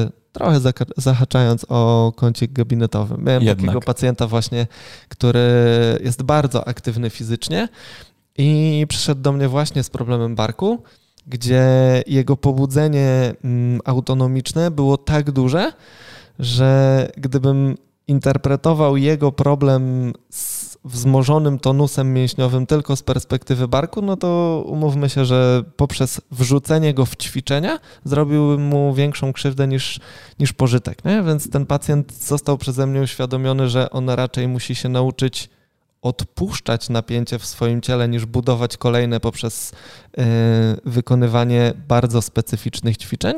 [0.05, 0.59] y, trochę
[0.97, 3.15] zahaczając o kącik gabinetowy.
[3.17, 3.65] Miałem Jednak.
[3.65, 4.67] takiego pacjenta właśnie,
[5.09, 5.39] który
[6.03, 7.69] jest bardzo aktywny fizycznie
[8.37, 10.83] i przyszedł do mnie właśnie z problemem barku
[11.27, 11.63] gdzie
[12.07, 15.73] jego pobudzenie mm, autonomiczne było tak duże,
[16.39, 24.63] że gdybym interpretował jego problem z wzmożonym tonusem mięśniowym tylko z perspektywy barku, no to
[24.67, 29.99] umówmy się, że poprzez wrzucenie go w ćwiczenia zrobiłbym mu większą krzywdę niż,
[30.39, 31.05] niż pożytek.
[31.05, 31.23] Nie?
[31.23, 35.49] Więc ten pacjent został przeze mnie uświadomiony, że on raczej musi się nauczyć
[36.01, 39.71] odpuszczać napięcie w swoim ciele niż budować kolejne poprzez
[40.17, 40.23] yy,
[40.85, 43.37] wykonywanie bardzo specyficznych ćwiczeń,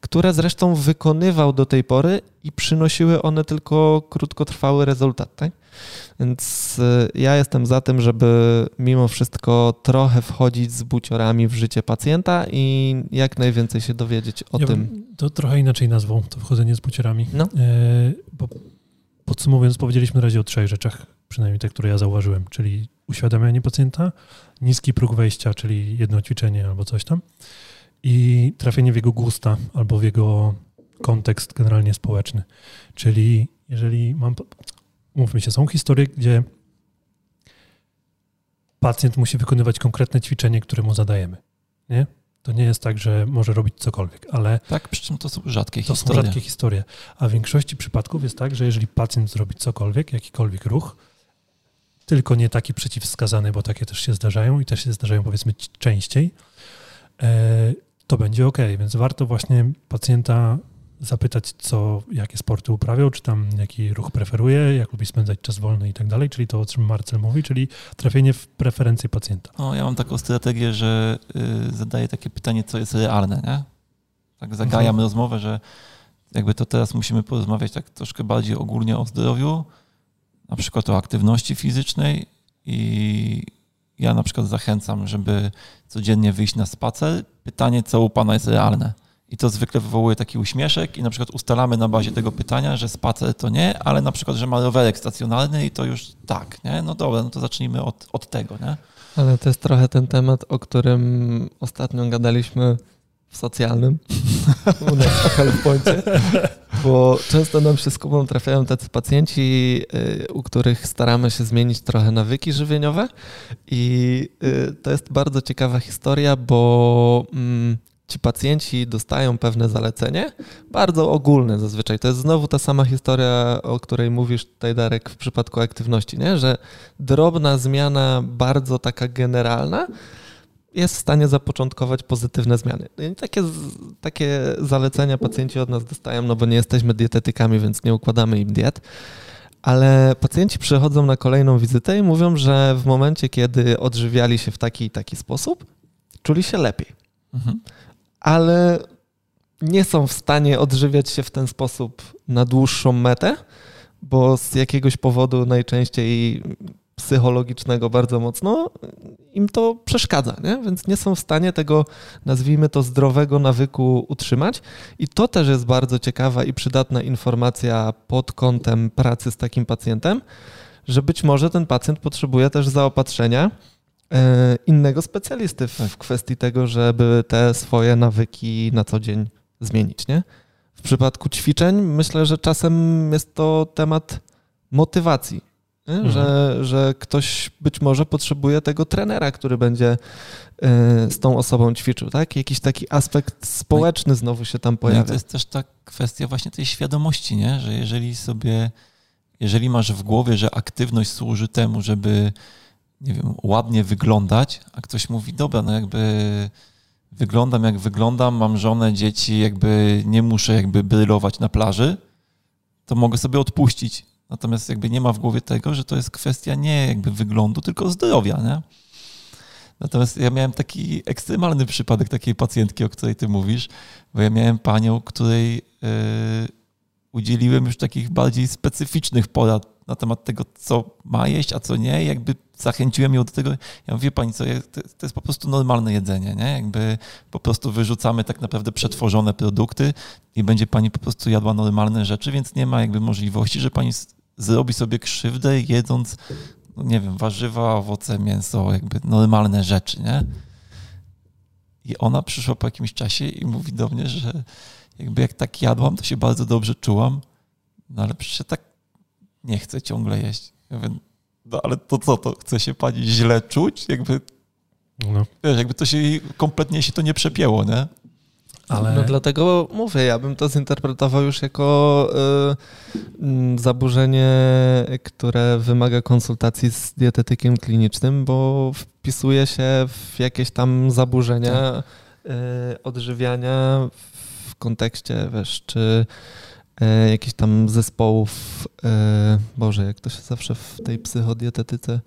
[0.00, 5.36] które zresztą wykonywał do tej pory i przynosiły one tylko krótkotrwały rezultat.
[5.36, 5.52] Tak?
[6.20, 6.74] Więc
[7.14, 12.46] yy, ja jestem za tym, żeby mimo wszystko trochę wchodzić z buciorami w życie pacjenta
[12.50, 15.06] i jak najwięcej się dowiedzieć o ja tym.
[15.16, 17.26] To trochę inaczej nazwą, to wchodzenie z buciorami.
[17.32, 17.48] No.
[17.54, 18.48] Yy, bo
[19.24, 24.12] podsumowując, powiedzieliśmy na razie o trzech rzeczach przynajmniej te, które ja zauważyłem, czyli uświadamianie pacjenta,
[24.60, 27.20] niski próg wejścia, czyli jedno ćwiczenie albo coś tam
[28.02, 30.54] i trafienie w jego gusta albo w jego
[31.02, 32.42] kontekst generalnie społeczny.
[32.94, 34.34] Czyli jeżeli mam,
[35.14, 36.42] mówmy się, są historie, gdzie
[38.80, 41.36] pacjent musi wykonywać konkretne ćwiczenie, które mu zadajemy.
[41.88, 42.06] Nie?
[42.42, 44.60] To nie jest tak, że może robić cokolwiek, ale.
[44.68, 46.16] Tak, przy czym to są rzadkie to historie.
[46.16, 46.84] To są rzadkie historie.
[47.16, 50.96] A w większości przypadków jest tak, że jeżeli pacjent zrobi cokolwiek, jakikolwiek ruch,
[52.06, 56.34] tylko nie taki przeciwwskazany, bo takie też się zdarzają i też się zdarzają powiedzmy częściej,
[57.22, 57.72] e,
[58.06, 58.58] to będzie ok.
[58.78, 60.58] Więc warto właśnie pacjenta
[61.00, 65.88] zapytać, co, jakie sporty uprawiał, czy tam jaki ruch preferuje, jak lubi spędzać czas wolny
[65.88, 69.50] i tak dalej, czyli to, o czym Marcel mówi, czyli trafienie w preferencje pacjenta.
[69.58, 71.18] No, ja mam taką strategię, że
[71.70, 73.62] y, zadaję takie pytanie, co jest realne, nie?
[74.38, 75.00] Tak zagajam mhm.
[75.00, 75.60] rozmowę, że
[76.34, 79.64] jakby to teraz musimy porozmawiać tak troszkę bardziej ogólnie o zdrowiu,
[80.48, 82.26] na przykład o aktywności fizycznej
[82.66, 83.42] i
[83.98, 85.50] ja na przykład zachęcam, żeby
[85.88, 87.24] codziennie wyjść na spacer.
[87.44, 88.92] Pytanie, co u Pana jest realne?
[89.28, 92.88] I to zwykle wywołuje taki uśmieszek i na przykład ustalamy na bazie tego pytania, że
[92.88, 96.82] spacer to nie, ale na przykład, że ma rowerek stacjonarny i to już tak, nie?
[96.82, 98.76] No dobra, no to zacznijmy od, od tego, nie?
[99.16, 102.76] Ale to jest trochę ten temat, o którym ostatnio gadaliśmy
[103.28, 103.98] w socjalnym
[104.92, 106.02] u nas w HealthPoincie,
[106.84, 111.80] bo często nam się z Kubą trafiają tacy pacjenci, y, u których staramy się zmienić
[111.80, 113.08] trochę nawyki żywieniowe
[113.70, 117.76] i y, to jest bardzo ciekawa historia, bo mm,
[118.08, 120.32] ci pacjenci dostają pewne zalecenie,
[120.70, 121.98] bardzo ogólne zazwyczaj.
[121.98, 126.38] To jest znowu ta sama historia, o której mówisz tutaj, Darek, w przypadku aktywności, nie?
[126.38, 126.58] że
[127.00, 129.86] drobna zmiana, bardzo taka generalna,
[130.76, 132.88] jest w stanie zapoczątkować pozytywne zmiany.
[132.98, 133.42] No takie,
[134.00, 138.52] takie zalecenia pacjenci od nas dostają, no bo nie jesteśmy dietetykami, więc nie układamy im
[138.52, 138.80] diet.
[139.62, 144.58] Ale pacjenci przychodzą na kolejną wizytę i mówią, że w momencie, kiedy odżywiali się w
[144.58, 145.66] taki i taki sposób,
[146.22, 146.86] czuli się lepiej.
[147.34, 147.60] Mhm.
[148.20, 148.78] Ale
[149.62, 153.36] nie są w stanie odżywiać się w ten sposób na dłuższą metę,
[154.02, 156.42] bo z jakiegoś powodu najczęściej
[156.96, 158.70] psychologicznego bardzo mocno,
[159.32, 160.62] im to przeszkadza, nie?
[160.64, 161.84] więc nie są w stanie tego,
[162.26, 164.62] nazwijmy to, zdrowego nawyku utrzymać.
[164.98, 170.22] I to też jest bardzo ciekawa i przydatna informacja pod kątem pracy z takim pacjentem,
[170.88, 173.50] że być może ten pacjent potrzebuje też zaopatrzenia
[174.12, 179.28] e, innego specjalisty w kwestii tego, żeby te swoje nawyki na co dzień
[179.60, 180.08] zmienić.
[180.08, 180.22] Nie?
[180.74, 184.20] W przypadku ćwiczeń myślę, że czasem jest to temat
[184.70, 185.45] motywacji
[185.86, 186.12] Mhm.
[186.12, 189.96] Że, że ktoś być może potrzebuje tego trenera, który będzie y,
[191.10, 192.36] z tą osobą ćwiczył, tak?
[192.36, 195.00] Jakiś taki aspekt społeczny znowu się tam pojawia.
[195.00, 197.60] No to jest też ta kwestia właśnie tej świadomości, nie?
[197.60, 198.70] Że jeżeli sobie,
[199.40, 202.32] jeżeli masz w głowie, że aktywność służy temu, żeby
[203.00, 206.50] nie wiem, ładnie wyglądać, a ktoś mówi, dobra, no jakby
[207.12, 211.96] wyglądam jak wyglądam, mam żonę, dzieci, jakby nie muszę jakby brylować na plaży,
[212.86, 216.54] to mogę sobie odpuścić Natomiast jakby nie ma w głowie tego, że to jest kwestia
[216.54, 218.62] nie jakby wyglądu, tylko zdrowia, nie?
[219.80, 223.68] Natomiast ja miałem taki ekstremalny przypadek takiej pacjentki, o której ty mówisz,
[224.14, 226.48] bo ja miałem panią, której yy,
[227.12, 232.04] udzieliłem już takich bardziej specyficznych porad na temat tego, co ma jeść, a co nie.
[232.04, 233.50] Jakby zachęciłem ją do tego.
[233.86, 236.52] Ja mówię, pani co, to jest po prostu normalne jedzenie, nie?
[236.52, 236.98] Jakby
[237.30, 239.94] po prostu wyrzucamy tak naprawdę przetworzone produkty
[240.36, 243.92] i będzie pani po prostu jadła normalne rzeczy, więc nie ma jakby możliwości, że pani
[244.36, 246.16] zrobi sobie krzywdę jedząc,
[246.76, 250.24] no nie wiem, warzywa, owoce, mięso, jakby normalne rzeczy, nie?
[251.84, 254.44] I ona przyszła po jakimś czasie i mówi do mnie, że
[254.98, 257.20] jakby jak tak jadłam, to się bardzo dobrze czułam,
[257.90, 258.60] no ale przecież tak
[259.44, 260.52] nie chcę ciągle jeść.
[260.70, 260.90] Ja mówię,
[261.44, 263.88] no ale to co, to chce się pani źle czuć?
[263.88, 264.20] Jakby,
[264.98, 265.26] no.
[265.44, 265.98] wiesz, jakby to się
[266.36, 267.86] kompletnie się to nie przepięło, nie?
[268.68, 268.94] Ale...
[268.94, 272.08] No dlatego mówię, ja bym to zinterpretował już jako
[273.22, 274.30] y, zaburzenie,
[275.04, 281.82] które wymaga konsultacji z dietetykiem klinicznym, bo wpisuje się w jakieś tam zaburzenia
[282.26, 282.30] y,
[282.82, 283.88] odżywiania
[284.48, 286.06] w kontekście, wiesz, czy
[286.82, 288.30] y, jakichś tam zespołów,
[288.84, 288.88] y,
[289.56, 292.00] Boże, jak to się zawsze w tej psychodietetyce,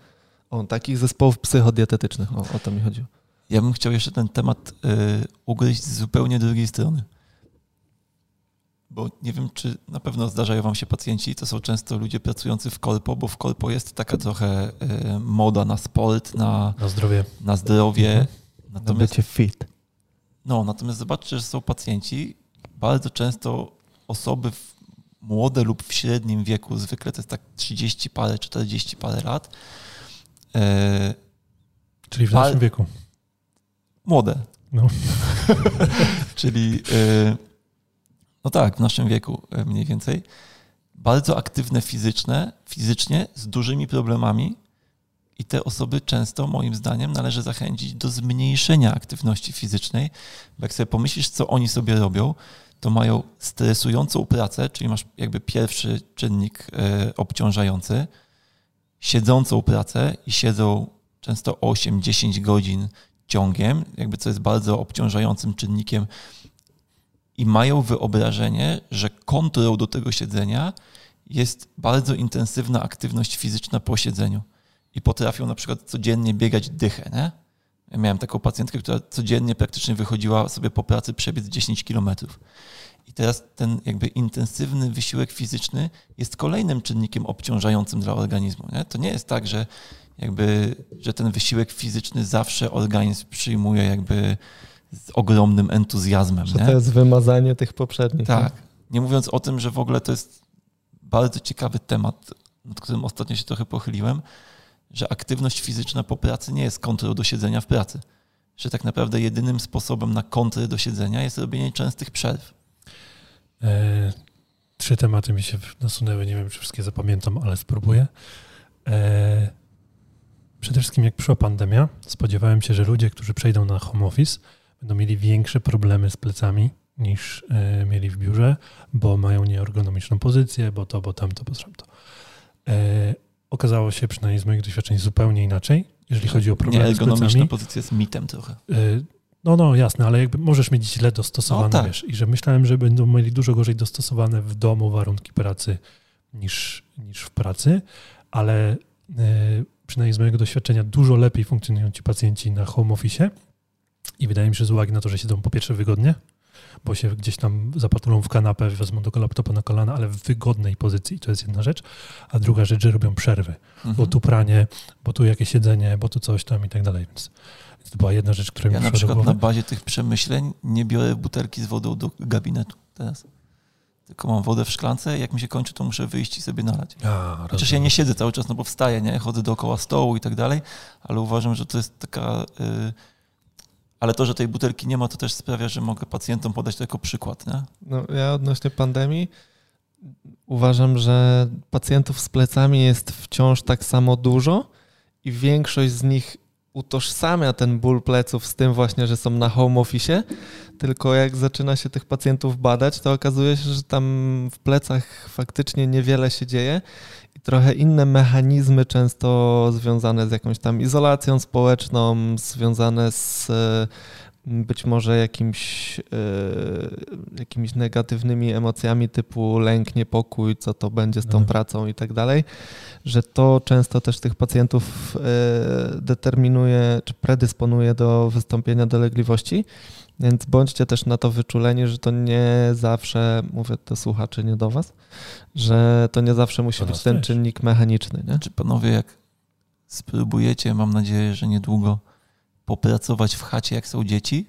[0.49, 3.07] o, takich zespołów psychodietetycznych, o, o to mi chodziło.
[3.49, 4.73] Ja bym chciał jeszcze ten temat y,
[5.45, 7.03] ugryźć z zupełnie drugiej strony.
[8.89, 12.69] Bo nie wiem, czy na pewno zdarzają wam się pacjenci, to są często ludzie pracujący
[12.69, 17.25] w korpo, bo w korpo jest taka trochę y, moda na sport, na, na zdrowie.
[17.41, 18.11] Na zdrowie.
[18.11, 18.27] Mhm.
[18.69, 19.65] Natomiast, na bycie fit.
[20.45, 22.37] No, natomiast zobaczcie, że są pacjenci,
[22.75, 23.71] bardzo często
[24.07, 24.75] osoby w,
[25.21, 29.55] młode lub w średnim wieku, zwykle to jest tak 30 parę, 40 parę lat.
[30.55, 30.59] Y,
[32.09, 32.85] Czyli w naszym wieku
[34.09, 34.35] młode.
[34.71, 34.87] No.
[36.35, 37.37] Czyli y,
[38.43, 40.23] no tak, w naszym wieku y, mniej więcej.
[40.95, 44.55] Bardzo aktywne fizyczne, fizycznie, z dużymi problemami.
[45.39, 50.09] I te osoby często, moim zdaniem, należy zachęcić do zmniejszenia aktywności fizycznej,
[50.59, 52.35] bo jak sobie pomyślisz, co oni sobie robią,
[52.79, 56.67] to mają stresującą pracę, czyli masz jakby pierwszy czynnik
[57.07, 58.07] y, obciążający,
[58.99, 60.87] siedzącą pracę i siedzą
[61.21, 62.87] często 8-10 godzin
[63.29, 66.07] ciągiem, jakby co jest bardzo obciążającym czynnikiem
[67.37, 70.73] i mają wyobrażenie, że kontrą do tego siedzenia
[71.29, 74.41] jest bardzo intensywna aktywność fizyczna po siedzeniu.
[74.95, 77.31] I potrafią na przykład codziennie biegać dychę, nie?
[77.91, 82.39] Ja miałem taką pacjentkę, która codziennie praktycznie wychodziła sobie po pracy przebiec 10 kilometrów.
[83.07, 88.67] I teraz ten jakby intensywny wysiłek fizyczny jest kolejnym czynnikiem obciążającym dla organizmu.
[88.71, 88.85] Nie?
[88.85, 89.65] To nie jest tak, że
[90.21, 94.37] jakby, że ten wysiłek fizyczny zawsze organizm przyjmuje jakby
[94.93, 96.45] z ogromnym entuzjazmem.
[96.45, 96.65] Że nie?
[96.65, 98.27] to jest wymazanie tych poprzednich.
[98.27, 98.43] Tak.
[98.43, 98.59] Nie?
[98.91, 100.41] nie mówiąc o tym, że w ogóle to jest
[101.01, 102.29] bardzo ciekawy temat,
[102.65, 104.21] nad którym ostatnio się trochę pochyliłem,
[104.91, 107.99] że aktywność fizyczna po pracy nie jest kontrą do siedzenia w pracy.
[108.57, 112.53] Że tak naprawdę jedynym sposobem na kontrę do siedzenia jest robienie częstych przerw.
[113.61, 114.13] E,
[114.77, 118.07] trzy tematy mi się nasunęły, nie wiem, czy wszystkie zapamiętam, ale spróbuję.
[118.87, 119.58] E,
[120.61, 124.39] Przede wszystkim jak przyszła pandemia, spodziewałem się, że ludzie, którzy przejdą na home office,
[124.79, 128.55] będą mieli większe problemy z plecami niż e, mieli w biurze,
[128.93, 131.85] bo mają nieergonomiczną pozycję, bo to, bo tamto, bo tamto.
[132.67, 133.15] E,
[133.49, 137.47] okazało się, przynajmniej z moich doświadczeń, zupełnie inaczej, jeżeli chodzi o problemy z plecami.
[137.47, 138.53] Pozycja jest mitem trochę.
[138.53, 138.75] E,
[139.43, 141.87] no, no, jasne, ale jakby możesz mieć źle dostosowane, no, tak.
[141.87, 145.77] wiesz, i że myślałem, że będą mieli dużo gorzej dostosowane w domu warunki pracy
[146.33, 147.81] niż, niż w pracy,
[148.31, 148.77] ale
[149.89, 153.29] przynajmniej z mojego doświadczenia, dużo lepiej funkcjonują ci pacjenci na home office.
[154.19, 156.15] I wydaje mi się, że z uwagi na to, że siedzą po pierwsze wygodnie,
[156.85, 160.75] bo się gdzieś tam zapatulą w kanapę, wezmą do laptopa na kolana, ale w wygodnej
[160.75, 161.83] pozycji, to jest jedna rzecz.
[162.29, 163.95] A druga rzecz, że robią przerwy, mhm.
[163.95, 164.67] bo tu pranie,
[165.03, 167.05] bo tu jakieś siedzenie, bo tu coś tam i tak dalej.
[167.05, 167.31] Więc
[167.91, 170.85] to była jedna rzecz, która ja mi Ja na przykład na bazie tych przemyśleń nie
[170.85, 173.23] biorę butelki z wodą do gabinetu teraz
[174.09, 176.95] tylko mam wodę w szklance, jak mi się kończy, to muszę wyjść i sobie nalać.
[177.03, 179.19] A, Chociaż ja nie siedzę cały czas, no bo wstaję, nie?
[179.19, 180.61] chodzę dookoła stołu i tak dalej,
[181.01, 182.45] ale uważam, że to jest taka...
[182.59, 182.93] Yy...
[183.99, 186.83] ale to, że tej butelki nie ma, to też sprawia, że mogę pacjentom podać to
[186.83, 187.47] jako przykład.
[187.47, 187.63] Nie?
[187.81, 189.29] No, ja odnośnie pandemii
[190.45, 194.69] uważam, że pacjentów z plecami jest wciąż tak samo dużo
[195.25, 196.37] i większość z nich
[196.79, 200.23] utożsamia ten ból pleców z tym właśnie, że są na home office,
[200.77, 204.03] tylko jak zaczyna się tych pacjentów badać, to okazuje się, że tam
[204.53, 206.81] w plecach faktycznie niewiele się dzieje
[207.35, 213.47] i trochę inne mechanizmy często związane z jakąś tam izolacją społeczną, związane z
[214.45, 216.01] być może jakimś,
[217.39, 221.45] jakimiś negatywnymi emocjami typu lęk, niepokój, co to będzie z tą mhm.
[221.45, 222.43] pracą i tak dalej,
[223.05, 225.17] że to często też tych pacjentów
[226.01, 229.65] determinuje czy predysponuje do wystąpienia dolegliwości.
[230.19, 234.69] Więc bądźcie też na to wyczuleni, że to nie zawsze, mówię do słuchaczy, nie do
[234.69, 234.93] was,
[235.55, 237.27] że to nie zawsze musi być ten też.
[237.27, 238.23] czynnik mechaniczny.
[238.27, 238.39] Nie?
[238.39, 239.17] Czy panowie, jak
[239.87, 241.99] spróbujecie, mam nadzieję, że niedługo,
[242.69, 244.47] popracować w chacie, jak są dzieci,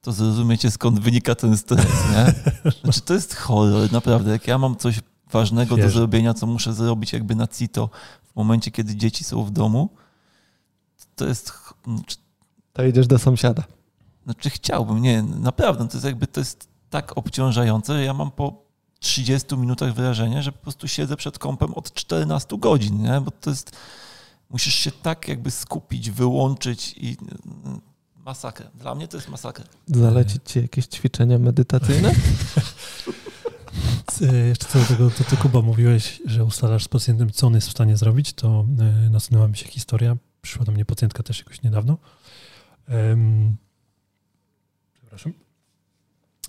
[0.00, 2.34] to zrozumiecie, skąd wynika ten stres, nie?
[2.84, 4.30] Znaczy, to jest horror, naprawdę.
[4.30, 7.90] Jak ja mam coś ważnego do zrobienia, co muszę zrobić jakby na CITO
[8.32, 9.88] w momencie, kiedy dzieci są w domu,
[11.16, 11.52] to jest...
[12.72, 13.62] To idziesz do sąsiada.
[14.24, 18.62] Znaczy chciałbym, nie, naprawdę, to jest jakby, to jest tak obciążające, że ja mam po
[18.98, 23.20] 30 minutach wrażenie, że po prostu siedzę przed kąpem od 14 godzin, nie?
[23.20, 23.76] bo to jest,
[24.50, 27.16] musisz się tak jakby skupić, wyłączyć i
[28.26, 28.70] Masakra.
[28.74, 29.64] Dla mnie to jest masakra.
[29.86, 32.12] Zalecić ci jakieś ćwiczenia medytacyjne?
[34.22, 37.54] E, jeszcze co do tego, to ty Kuba mówiłeś, że ustalasz z pacjentem, co on
[37.54, 40.16] jest w stanie zrobić, to e, nasunęła mi się historia.
[40.42, 41.98] Przyszła do mnie pacjentka też jakoś niedawno.
[42.88, 43.56] Um,
[44.94, 45.32] przepraszam.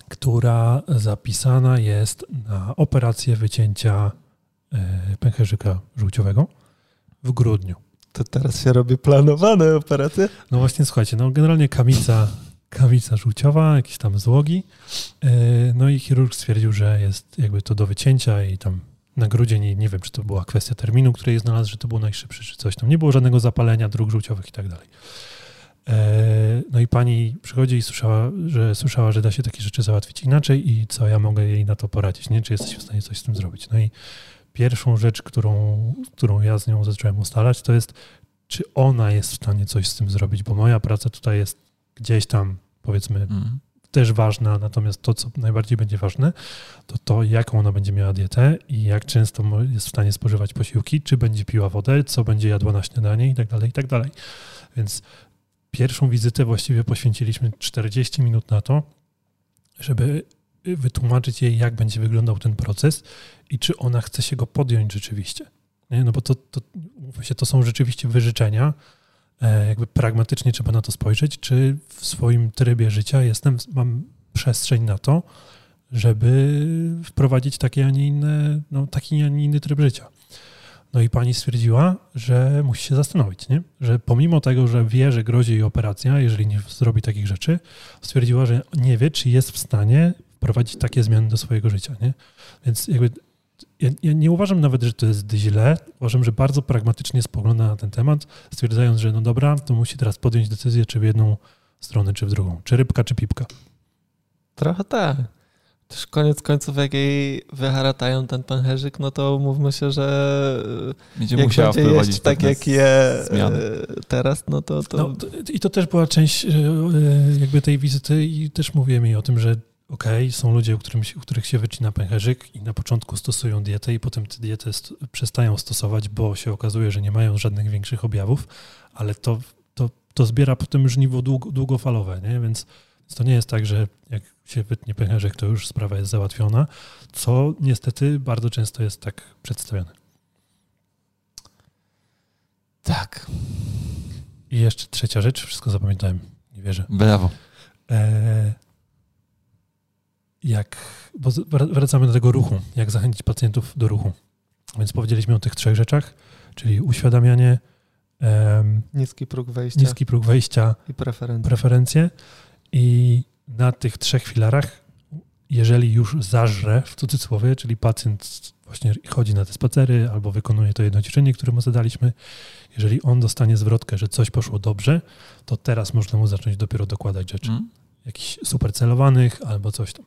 [0.08, 4.12] Która zapisana jest na operację wycięcia
[4.72, 6.46] e, pęcherzyka żółciowego
[7.22, 7.87] w grudniu.
[8.18, 10.28] To teraz się robi planowane operacje?
[10.50, 12.28] No właśnie, słuchajcie, no generalnie kamica,
[12.68, 14.62] kamica żółciowa, jakieś tam złogi.
[15.24, 15.28] E,
[15.74, 18.80] no i chirurg stwierdził, że jest jakby to do wycięcia i tam
[19.16, 22.00] na grudzień, nie, nie wiem, czy to była kwestia terminu, której znalazł, że to było
[22.00, 22.88] najszybsze, czy coś tam.
[22.88, 24.88] Nie było żadnego zapalenia dróg żółciowych i tak dalej.
[25.88, 30.22] E, no i pani przychodzi i słyszała, że słyszała, że da się takie rzeczy załatwić
[30.22, 32.42] inaczej i co ja mogę jej na to poradzić, nie?
[32.42, 33.68] Czy jesteś w stanie coś z tym zrobić?
[33.70, 33.90] No i
[34.58, 37.92] pierwszą rzecz, którą, którą ja z nią zacząłem ustalać, to jest,
[38.46, 41.58] czy ona jest w stanie coś z tym zrobić, bo moja praca tutaj jest
[41.94, 43.58] gdzieś tam, powiedzmy, mm.
[43.90, 46.32] też ważna, natomiast to, co najbardziej będzie ważne,
[46.86, 49.42] to to, jaką ona będzie miała dietę i jak często
[49.72, 53.34] jest w stanie spożywać posiłki, czy będzie piła wodę, co będzie jadła na śniadanie i
[53.34, 54.10] tak dalej, i tak dalej.
[54.76, 55.02] Więc
[55.70, 58.82] pierwszą wizytę właściwie poświęciliśmy 40 minut na to,
[59.80, 60.22] żeby
[60.76, 63.02] wytłumaczyć jej, jak będzie wyglądał ten proces
[63.50, 65.46] i czy ona chce się go podjąć rzeczywiście.
[65.90, 66.04] Nie?
[66.04, 66.60] No bo to, to,
[67.22, 68.74] się, to są rzeczywiście wyżyczenia,
[69.42, 74.02] e, jakby pragmatycznie trzeba na to spojrzeć, czy w swoim trybie życia jestem, mam
[74.32, 75.22] przestrzeń na to,
[75.92, 76.60] żeby
[77.04, 80.08] wprowadzić takie, a nie inne, no, taki, a nie inny tryb życia.
[80.92, 83.62] No i pani stwierdziła, że musi się zastanowić, nie?
[83.80, 87.58] że pomimo tego, że wie, że grozi jej operacja, jeżeli nie zrobi takich rzeczy,
[88.02, 91.96] stwierdziła, że nie wie, czy jest w stanie wprowadzić takie zmiany do swojego życia.
[92.02, 92.14] Nie?
[92.66, 93.10] Więc jakby
[93.80, 95.76] ja, ja, nie uważam nawet, że to jest źle.
[96.00, 100.18] Uważam, że bardzo pragmatycznie spogląda na ten temat, stwierdzając, że no dobra, to musi teraz
[100.18, 101.36] podjąć decyzję, czy w jedną
[101.80, 102.60] stronę, czy w drugą.
[102.64, 103.46] Czy rybka, czy pipka.
[104.54, 105.16] Trochę tak.
[105.88, 110.64] Też koniec końców, jak jej wyharatają ten pęcherzyk, no to mówmy się, że
[111.16, 113.58] będzie jak musiała będzie jeść tak, jak je zmiany.
[114.08, 114.82] teraz, no to...
[114.82, 114.96] to...
[114.96, 115.14] No,
[115.52, 116.50] I to też była część e,
[117.40, 119.56] jakby tej wizyty i też mówiłem jej o tym, że
[119.88, 123.94] okay, są ludzie, u, którym, u których się wycina pęcherzyk i na początku stosują dietę
[123.94, 128.04] i potem tę dietę st przestają stosować, bo się okazuje, że nie mają żadnych większych
[128.04, 128.48] objawów,
[128.94, 129.40] ale to,
[129.74, 132.40] to, to zbiera potem żniwo długo, długofalowe, nie?
[132.40, 132.66] Więc,
[133.00, 136.66] więc to nie jest tak, że jak się wytnie pęcherzyk, to już sprawa jest załatwiona,
[137.12, 139.90] co niestety bardzo często jest tak przedstawiane.
[142.82, 143.26] Tak.
[144.50, 146.18] I jeszcze trzecia rzecz, wszystko zapamiętałem,
[146.56, 146.84] nie wierzę.
[146.88, 147.30] Brawo.
[147.90, 148.67] E
[150.44, 150.76] jak,
[151.18, 151.30] bo
[151.72, 154.12] wracamy do tego ruchu, jak zachęcić pacjentów do ruchu.
[154.78, 156.14] Więc powiedzieliśmy o tych trzech rzeczach,
[156.54, 157.58] czyli uświadamianie,
[158.20, 161.48] um, niski próg wejścia, niski próg wejścia i preferencje.
[161.48, 162.10] preferencje.
[162.72, 164.84] I na tych trzech filarach,
[165.50, 170.82] jeżeli już zażre, w cudzysłowie, czyli pacjent właśnie chodzi na te spacery albo wykonuje to
[170.82, 172.12] jedno ćwiczenie, które mu zadaliśmy,
[172.76, 175.00] jeżeli on dostanie zwrotkę, że coś poszło dobrze,
[175.44, 177.50] to teraz można mu zacząć dopiero dokładać rzeczy.
[177.50, 177.68] Mm.
[178.08, 180.04] Jakichś super celowanych albo coś tam.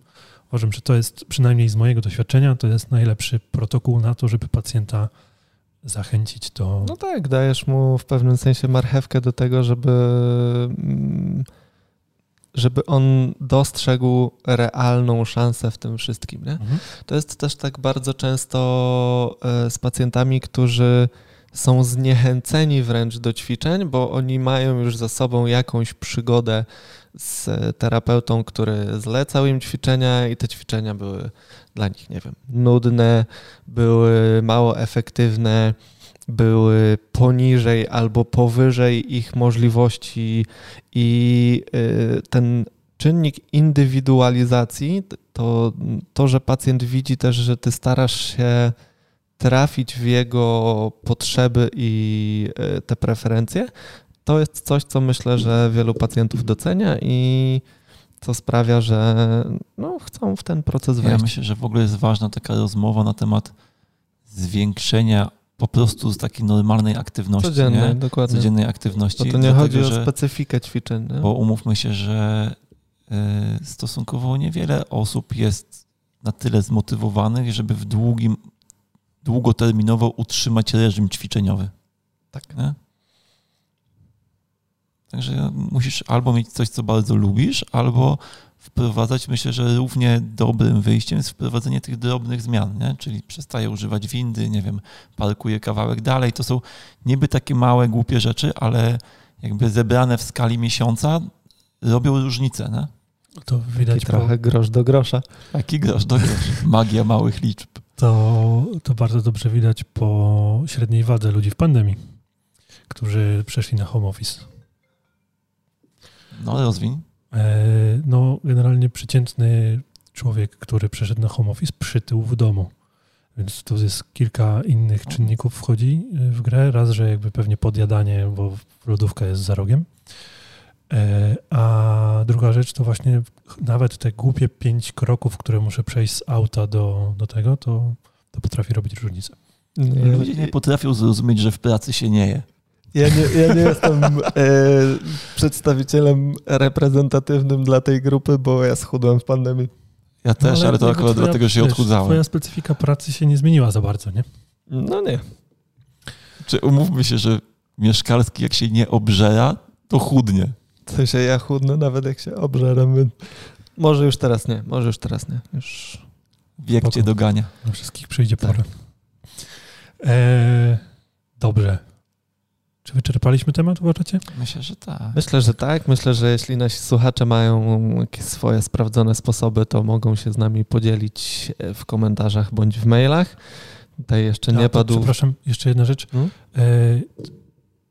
[0.49, 4.47] Uważam, że to jest przynajmniej z mojego doświadczenia, to jest najlepszy protokół na to, żeby
[4.47, 5.09] pacjenta
[5.83, 6.85] zachęcić do.
[6.87, 11.43] No tak, dajesz mu w pewnym sensie marchewkę do tego, żeby, mm,
[12.53, 16.43] żeby on dostrzegł realną szansę w tym wszystkim.
[16.45, 16.51] Nie?
[16.51, 16.79] Mhm.
[17.05, 21.09] To jest też tak bardzo często e, z pacjentami, którzy
[21.53, 26.65] są zniechęceni wręcz do ćwiczeń, bo oni mają już za sobą jakąś przygodę
[27.17, 31.29] z terapeutą, który zlecał im ćwiczenia i te ćwiczenia były
[31.75, 33.25] dla nich, nie wiem, nudne,
[33.67, 35.73] były mało efektywne,
[36.27, 40.45] były poniżej albo powyżej ich możliwości
[40.91, 42.65] i y, ten
[42.97, 45.03] czynnik indywidualizacji,
[45.33, 45.73] to,
[46.13, 48.71] to, że pacjent widzi też, że ty starasz się
[49.37, 53.67] trafić w jego potrzeby i y, te preferencje,
[54.23, 57.61] to jest coś, co myślę, że wielu pacjentów docenia i
[58.21, 59.15] co sprawia, że
[59.77, 61.19] no, chcą w ten proces wejść.
[61.19, 63.53] Ja myślę, że w ogóle jest ważna taka rozmowa na temat
[64.25, 67.49] zwiększenia po prostu z takiej normalnej aktywności.
[67.49, 67.95] Codziennej, nie?
[67.95, 68.35] dokładnie.
[68.35, 69.25] Codziennej aktywności.
[69.25, 71.07] Bo to nie chodzi o specyfikę ćwiczeń.
[71.13, 71.19] Nie?
[71.19, 72.55] Bo umówmy się, że
[73.61, 75.87] y, stosunkowo niewiele osób jest
[76.23, 78.37] na tyle zmotywowanych, żeby w długim,
[79.23, 81.69] długoterminowo utrzymać reżim ćwiczeniowy.
[82.31, 82.57] Tak.
[82.57, 82.73] Nie?
[85.11, 88.17] Także musisz albo mieć coś, co bardzo lubisz, albo
[88.57, 92.95] wprowadzać, myślę, że równie dobrym wyjściem jest wprowadzenie tych drobnych zmian, nie?
[92.99, 94.81] czyli przestaje używać windy, nie wiem,
[95.15, 96.33] parkuje kawałek dalej.
[96.33, 96.61] To są
[97.05, 98.97] niby takie małe, głupie rzeczy, ale
[99.41, 101.19] jakby zebrane w skali miesiąca
[101.81, 102.69] robią różnicę.
[102.73, 102.87] Nie?
[103.45, 104.43] To widać I trochę po...
[104.43, 105.21] grosz do grosza.
[105.51, 106.33] Taki grosz do grosza.
[106.65, 107.69] Magia małych liczb.
[107.95, 111.95] To, to bardzo dobrze widać po średniej wadze ludzi w pandemii,
[112.87, 114.50] którzy przeszli na home office.
[116.45, 117.01] No, rozwiń.
[117.33, 119.81] E, no, generalnie przeciętny
[120.13, 122.69] człowiek, który przeszedł na home office, przytył w domu.
[123.37, 126.71] Więc tu jest kilka innych czynników wchodzi w grę.
[126.71, 129.85] Raz, że jakby pewnie podjadanie, bo lodówka jest za rogiem.
[130.93, 133.21] E, a druga rzecz to właśnie
[133.61, 137.93] nawet te głupie pięć kroków, które muszę przejść z auta do, do tego, to,
[138.31, 139.33] to potrafi robić różnicę.
[139.77, 142.41] Nie, Ludzie nie potrafią zrozumieć, że w pracy się nie je.
[142.93, 144.11] Ja nie, ja nie jestem e,
[145.35, 149.69] przedstawicielem reprezentatywnym dla tej grupy, bo ja schudłem w pandemii.
[150.23, 152.05] Ja też, no, ale, ale, to akurat twoja, dlatego, że się odchudzałem.
[152.05, 154.23] Twoja specyfika pracy się nie zmieniła za bardzo, nie?
[154.67, 155.19] No nie.
[156.45, 157.39] Czy umówmy się, że
[157.77, 159.55] mieszkalski jak się nie obżera,
[159.87, 160.47] to chudnie.
[160.85, 163.09] W sensie ja chudnę nawet jak się obżeram.
[163.77, 165.39] Może już teraz nie, może już teraz nie.
[165.53, 165.97] Już...
[166.59, 167.43] Wiek cię dogania.
[167.65, 168.51] Na wszystkich przyjdzie tak.
[168.51, 168.63] pora.
[170.03, 170.77] Eee,
[171.39, 171.90] dobrze.
[172.91, 174.19] Czy wyczerpaliśmy temat, uważacie?
[174.37, 175.15] Myślę, że tak.
[175.15, 175.87] Myślę, że tak.
[175.87, 180.65] Myślę, że jeśli nasi słuchacze mają jakieś swoje sprawdzone sposoby, to mogą się z nami
[180.65, 183.37] podzielić e, w komentarzach bądź w mailach.
[183.97, 184.93] Tutaj jeszcze nie A, padł.
[184.93, 186.07] Przepraszam, jeszcze jedna rzecz.
[186.07, 186.29] Hmm?
[186.55, 186.61] E,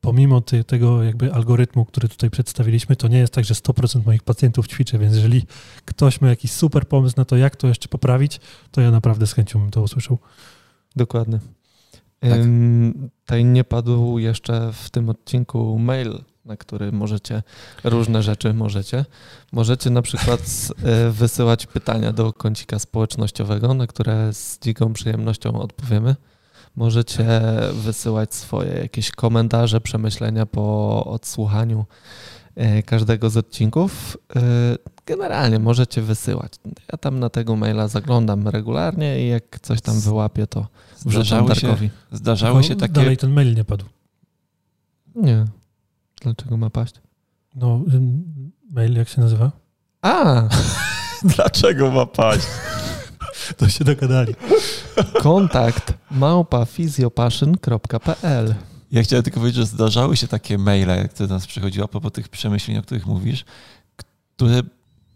[0.00, 4.22] pomimo ty, tego jakby algorytmu, który tutaj przedstawiliśmy, to nie jest tak, że 100% moich
[4.22, 5.46] pacjentów ćwiczy, więc jeżeli
[5.84, 8.40] ktoś ma jakiś super pomysł na to, jak to jeszcze poprawić,
[8.70, 10.18] to ja naprawdę z chęcią bym to usłyszał.
[10.96, 11.38] Dokładnie.
[12.20, 12.40] Tak.
[13.20, 17.42] Tutaj nie padł jeszcze w tym odcinku mail, na który możecie
[17.84, 19.04] różne rzeczy możecie.
[19.52, 20.40] Możecie na przykład
[20.82, 26.16] e, wysyłać pytania do kącika społecznościowego, na które z dziką przyjemnością odpowiemy.
[26.76, 27.40] Możecie
[27.72, 31.86] wysyłać swoje jakieś komentarze, przemyślenia po odsłuchaniu
[32.56, 34.16] e, każdego z odcinków.
[34.36, 34.40] E,
[35.06, 36.52] generalnie możecie wysyłać.
[36.92, 40.66] Ja tam na tego maila zaglądam regularnie i jak coś tam wyłapię, to
[41.00, 41.76] zdarzały się,
[42.12, 42.92] zdarzały się takie...
[42.92, 43.84] Dalej ten mail nie padł.
[45.14, 45.44] Nie.
[46.22, 46.94] Dlaczego ma paść?
[47.54, 47.80] No,
[48.70, 49.52] mail jak się nazywa?
[50.02, 50.48] A!
[51.36, 52.46] Dlaczego ma paść?
[53.58, 54.34] to się dogadali.
[55.22, 58.54] Kontakt małpafizjopaszyn.pl
[58.90, 62.12] Ja chciałem tylko powiedzieć, że zdarzały się takie maile, które do nas przychodziły a propos
[62.12, 63.44] tych przemyśleń, o których mówisz,
[64.36, 64.62] które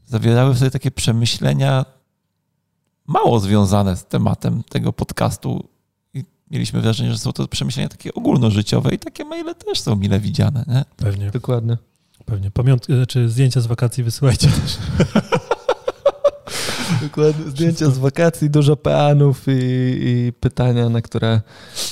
[0.04, 1.84] zawierały w sobie takie przemyślenia
[3.06, 5.68] mało związane z tematem tego podcastu.
[6.50, 10.64] Mieliśmy wrażenie, że są to przemyślenia takie ogólnożyciowe i takie maile też są mile widziane.
[10.68, 10.84] Nie?
[10.96, 11.30] Pewnie.
[11.30, 11.76] Dokładnie.
[12.24, 12.50] Pewnie.
[12.50, 14.78] Pamiątki, znaczy zdjęcia z wakacji wysyłajcie też.
[17.02, 17.50] Dokładnie.
[17.50, 21.40] Zdjęcia z wakacji, dużo peanów i, i, pytania, na które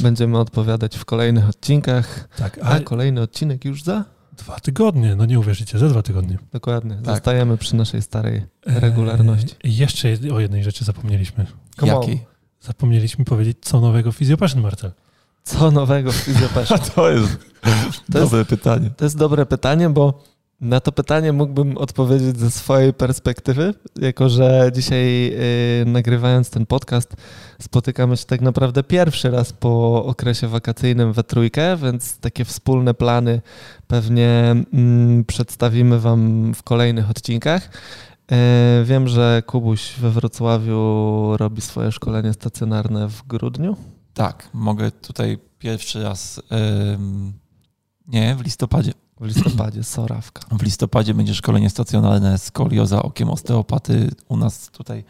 [0.00, 2.28] będziemy odpowiadać w kolejnych odcinkach.
[2.36, 4.04] Tak, a, a kolejny odcinek już za?
[4.36, 6.38] Dwa tygodnie, no nie uwierzycie, za dwa tygodnie.
[6.52, 7.04] Dokładnie, tak.
[7.04, 9.54] zostajemy przy naszej starej regularności.
[9.64, 11.46] Eee, jeszcze o jednej rzeczy zapomnieliśmy.
[11.82, 12.31] Jakiej?
[12.62, 14.92] Zapomnieliśmy powiedzieć, co nowego w Fizjopaszyn, Marcel.
[15.44, 16.78] Co nowego w Fizjopaszyn?
[16.94, 17.38] to jest
[18.12, 18.90] to dobre jest, pytanie.
[18.96, 20.22] To jest dobre pytanie, bo
[20.60, 27.16] na to pytanie mógłbym odpowiedzieć ze swojej perspektywy, jako że dzisiaj yy, nagrywając ten podcast
[27.60, 33.40] spotykamy się tak naprawdę pierwszy raz po okresie wakacyjnym we trójkę, więc takie wspólne plany
[33.86, 37.70] pewnie yy, przedstawimy Wam w kolejnych odcinkach.
[38.30, 43.76] Yy, wiem, że Kubuś we Wrocławiu robi swoje szkolenie stacjonarne w grudniu.
[44.14, 46.42] Tak, mogę tutaj pierwszy raz.
[48.06, 48.92] nie, w listopadzie.
[49.20, 50.56] W listopadzie, Sorawka.
[50.56, 55.04] W listopadzie będzie szkolenie stacjonarne skolioza okiem osteopaty u nas tutaj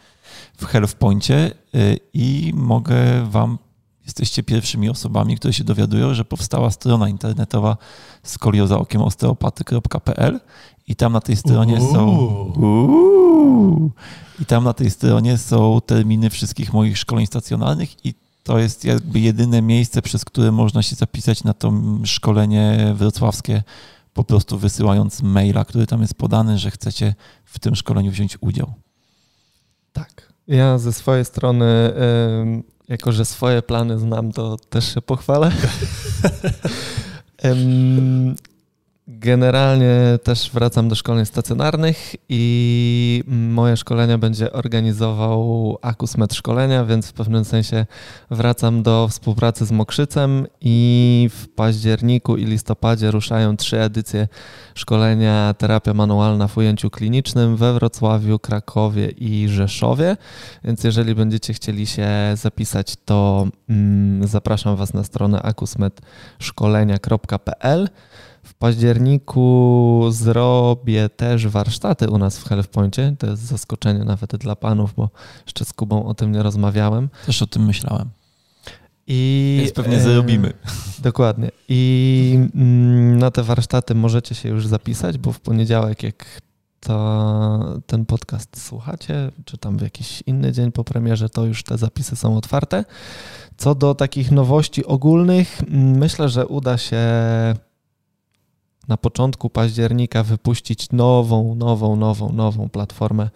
[0.57, 3.57] w Health Pointie y, i mogę Wam,
[4.05, 7.77] jesteście pierwszymi osobami, które się dowiadują, że powstała strona internetowa
[8.23, 10.39] skoliozaokiemosteopaty.pl
[10.87, 11.93] i tam na tej stronie Uuu.
[11.93, 12.07] są
[12.61, 13.91] Uuu.
[14.39, 18.13] i tam na tej stronie są terminy wszystkich moich szkoleń stacjonarnych i
[18.43, 21.73] to jest jakby jedyne miejsce, przez które można się zapisać na to
[22.03, 23.63] szkolenie wrocławskie
[24.13, 27.15] po prostu wysyłając maila, który tam jest podany, że chcecie
[27.45, 28.73] w tym szkoleniu wziąć udział.
[29.93, 30.33] Tak.
[30.47, 31.93] Ja ze swojej strony,
[32.89, 35.51] jako że swoje plany znam, to też się pochwalę.
[39.07, 47.13] Generalnie też wracam do szkoleń stacjonarnych i moje szkolenia będzie organizował Akusmet Szkolenia, więc w
[47.13, 47.85] pewnym sensie
[48.31, 54.27] wracam do współpracy z Mokrzycem i w październiku i listopadzie ruszają trzy edycje
[54.75, 60.17] szkolenia terapia manualna w ujęciu klinicznym we Wrocławiu, Krakowie i Rzeszowie.
[60.63, 67.89] Więc jeżeli będziecie chcieli się zapisać, to mm, zapraszam Was na stronę akusmetszkolenia.pl.
[68.53, 73.15] W październiku zrobię też warsztaty u nas w Healthpointie.
[73.19, 75.09] To jest zaskoczenie nawet dla panów, bo
[75.45, 77.09] jeszcze z Kubą o tym nie rozmawiałem.
[77.25, 78.09] Też o tym myślałem.
[79.07, 80.53] I Więc pewnie e, zrobimy.
[80.99, 81.51] Dokładnie.
[81.69, 86.41] I mm, na te warsztaty możecie się już zapisać, bo w poniedziałek, jak
[86.79, 91.77] to, ten podcast słuchacie, czy tam w jakiś inny dzień po premierze, to już te
[91.77, 92.85] zapisy są otwarte.
[93.57, 97.01] Co do takich nowości ogólnych, mm, myślę, że uda się
[98.87, 103.29] na początku października wypuścić nową, nową, nową, nową platformę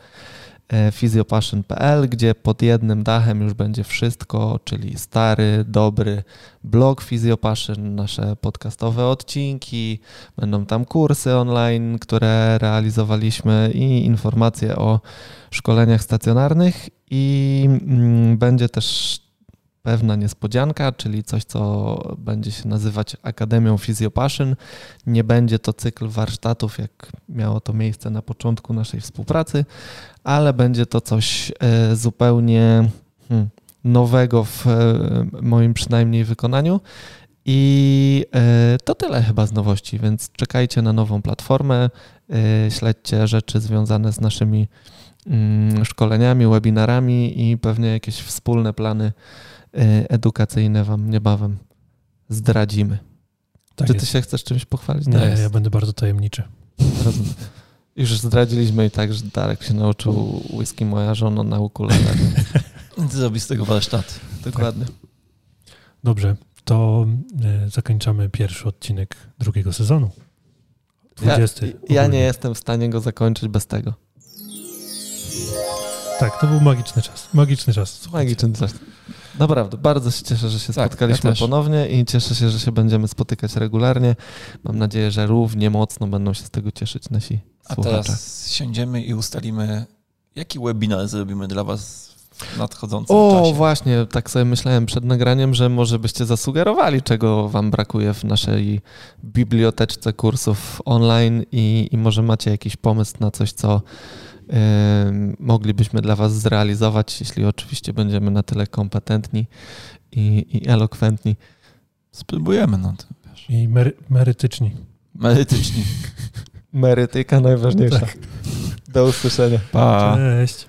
[0.69, 6.23] e, physiopassion.pl, gdzie pod jednym dachem już będzie wszystko, czyli stary, dobry
[6.63, 9.99] blog Physiopassion, nasze podcastowe odcinki,
[10.37, 14.99] będą tam kursy online, które realizowaliśmy i informacje o
[15.51, 19.26] szkoleniach stacjonarnych i mm, będzie też
[19.87, 21.61] pewna niespodzianka, czyli coś, co
[22.17, 24.55] będzie się nazywać Akademią Physiopassion.
[25.05, 29.65] Nie będzie to cykl warsztatów, jak miało to miejsce na początku naszej współpracy,
[30.23, 32.89] ale będzie to coś e, zupełnie
[33.29, 33.49] hmm,
[33.83, 36.81] nowego w e, moim przynajmniej wykonaniu.
[37.45, 41.89] I e, to tyle chyba z nowości, więc czekajcie na nową platformę,
[42.69, 44.67] śledźcie rzeczy związane z naszymi
[45.27, 49.11] mm, szkoleniami, webinarami i pewnie jakieś wspólne plany
[50.09, 51.57] edukacyjne Wam niebawem
[52.29, 52.99] zdradzimy.
[53.75, 54.05] Tak Czy jest.
[54.05, 55.07] ty się chcesz czymś pochwalić?
[55.07, 55.39] Nie, Darek?
[55.39, 56.43] ja będę bardzo tajemniczy.
[57.05, 57.33] Rozumiem.
[57.95, 62.13] Już zdradziliśmy i tak, że Darek się nauczył whisky moja żona na ukulele.
[63.11, 64.19] Zrobi z tego warsztat.
[64.43, 64.85] Dokładnie.
[66.03, 67.05] Dobrze, to
[67.43, 70.09] e, zakończamy pierwszy odcinek drugiego sezonu.
[71.21, 71.65] Ja, 20.
[71.65, 72.19] ja nie ogólnie.
[72.19, 73.93] jestem w stanie go zakończyć bez tego.
[76.19, 77.27] Tak, to był magiczny czas.
[77.33, 77.99] Magiczny czas.
[78.01, 78.29] słuchajcie.
[78.35, 78.73] Magiczny czas.
[79.39, 82.71] Naprawdę, bardzo się cieszę, że się Tak, spotkaliśmy ja ponownie i cieszę się, że się
[82.71, 84.15] będziemy spotykać regularnie.
[84.63, 88.03] Mam nadzieję, że równie mocno będą się z tego cieszyć nasi A słuchacze.
[88.03, 89.85] teraz siądziemy i ustalimy,
[90.35, 93.53] jaki webinar zrobimy dla Was w nadchodzącym O, czasie.
[93.53, 98.81] właśnie, tak sobie myślałem przed nagraniem, że może byście zasugerowali, czego Wam brakuje w naszej
[99.25, 103.81] biblioteczce kursów online i, i może macie jakiś pomysł na coś, co
[105.39, 109.45] moglibyśmy dla Was zrealizować, jeśli oczywiście będziemy na tyle kompetentni
[110.11, 111.35] i, i elokwentni.
[112.11, 113.45] Spróbujemy, no to wiesz.
[113.49, 114.71] I mery, merytyczni.
[115.15, 115.83] Merytyczni.
[116.73, 118.07] Merytyka najważniejsza.
[118.87, 119.59] Do usłyszenia.
[119.71, 120.15] Pa.
[120.15, 120.67] Cześć.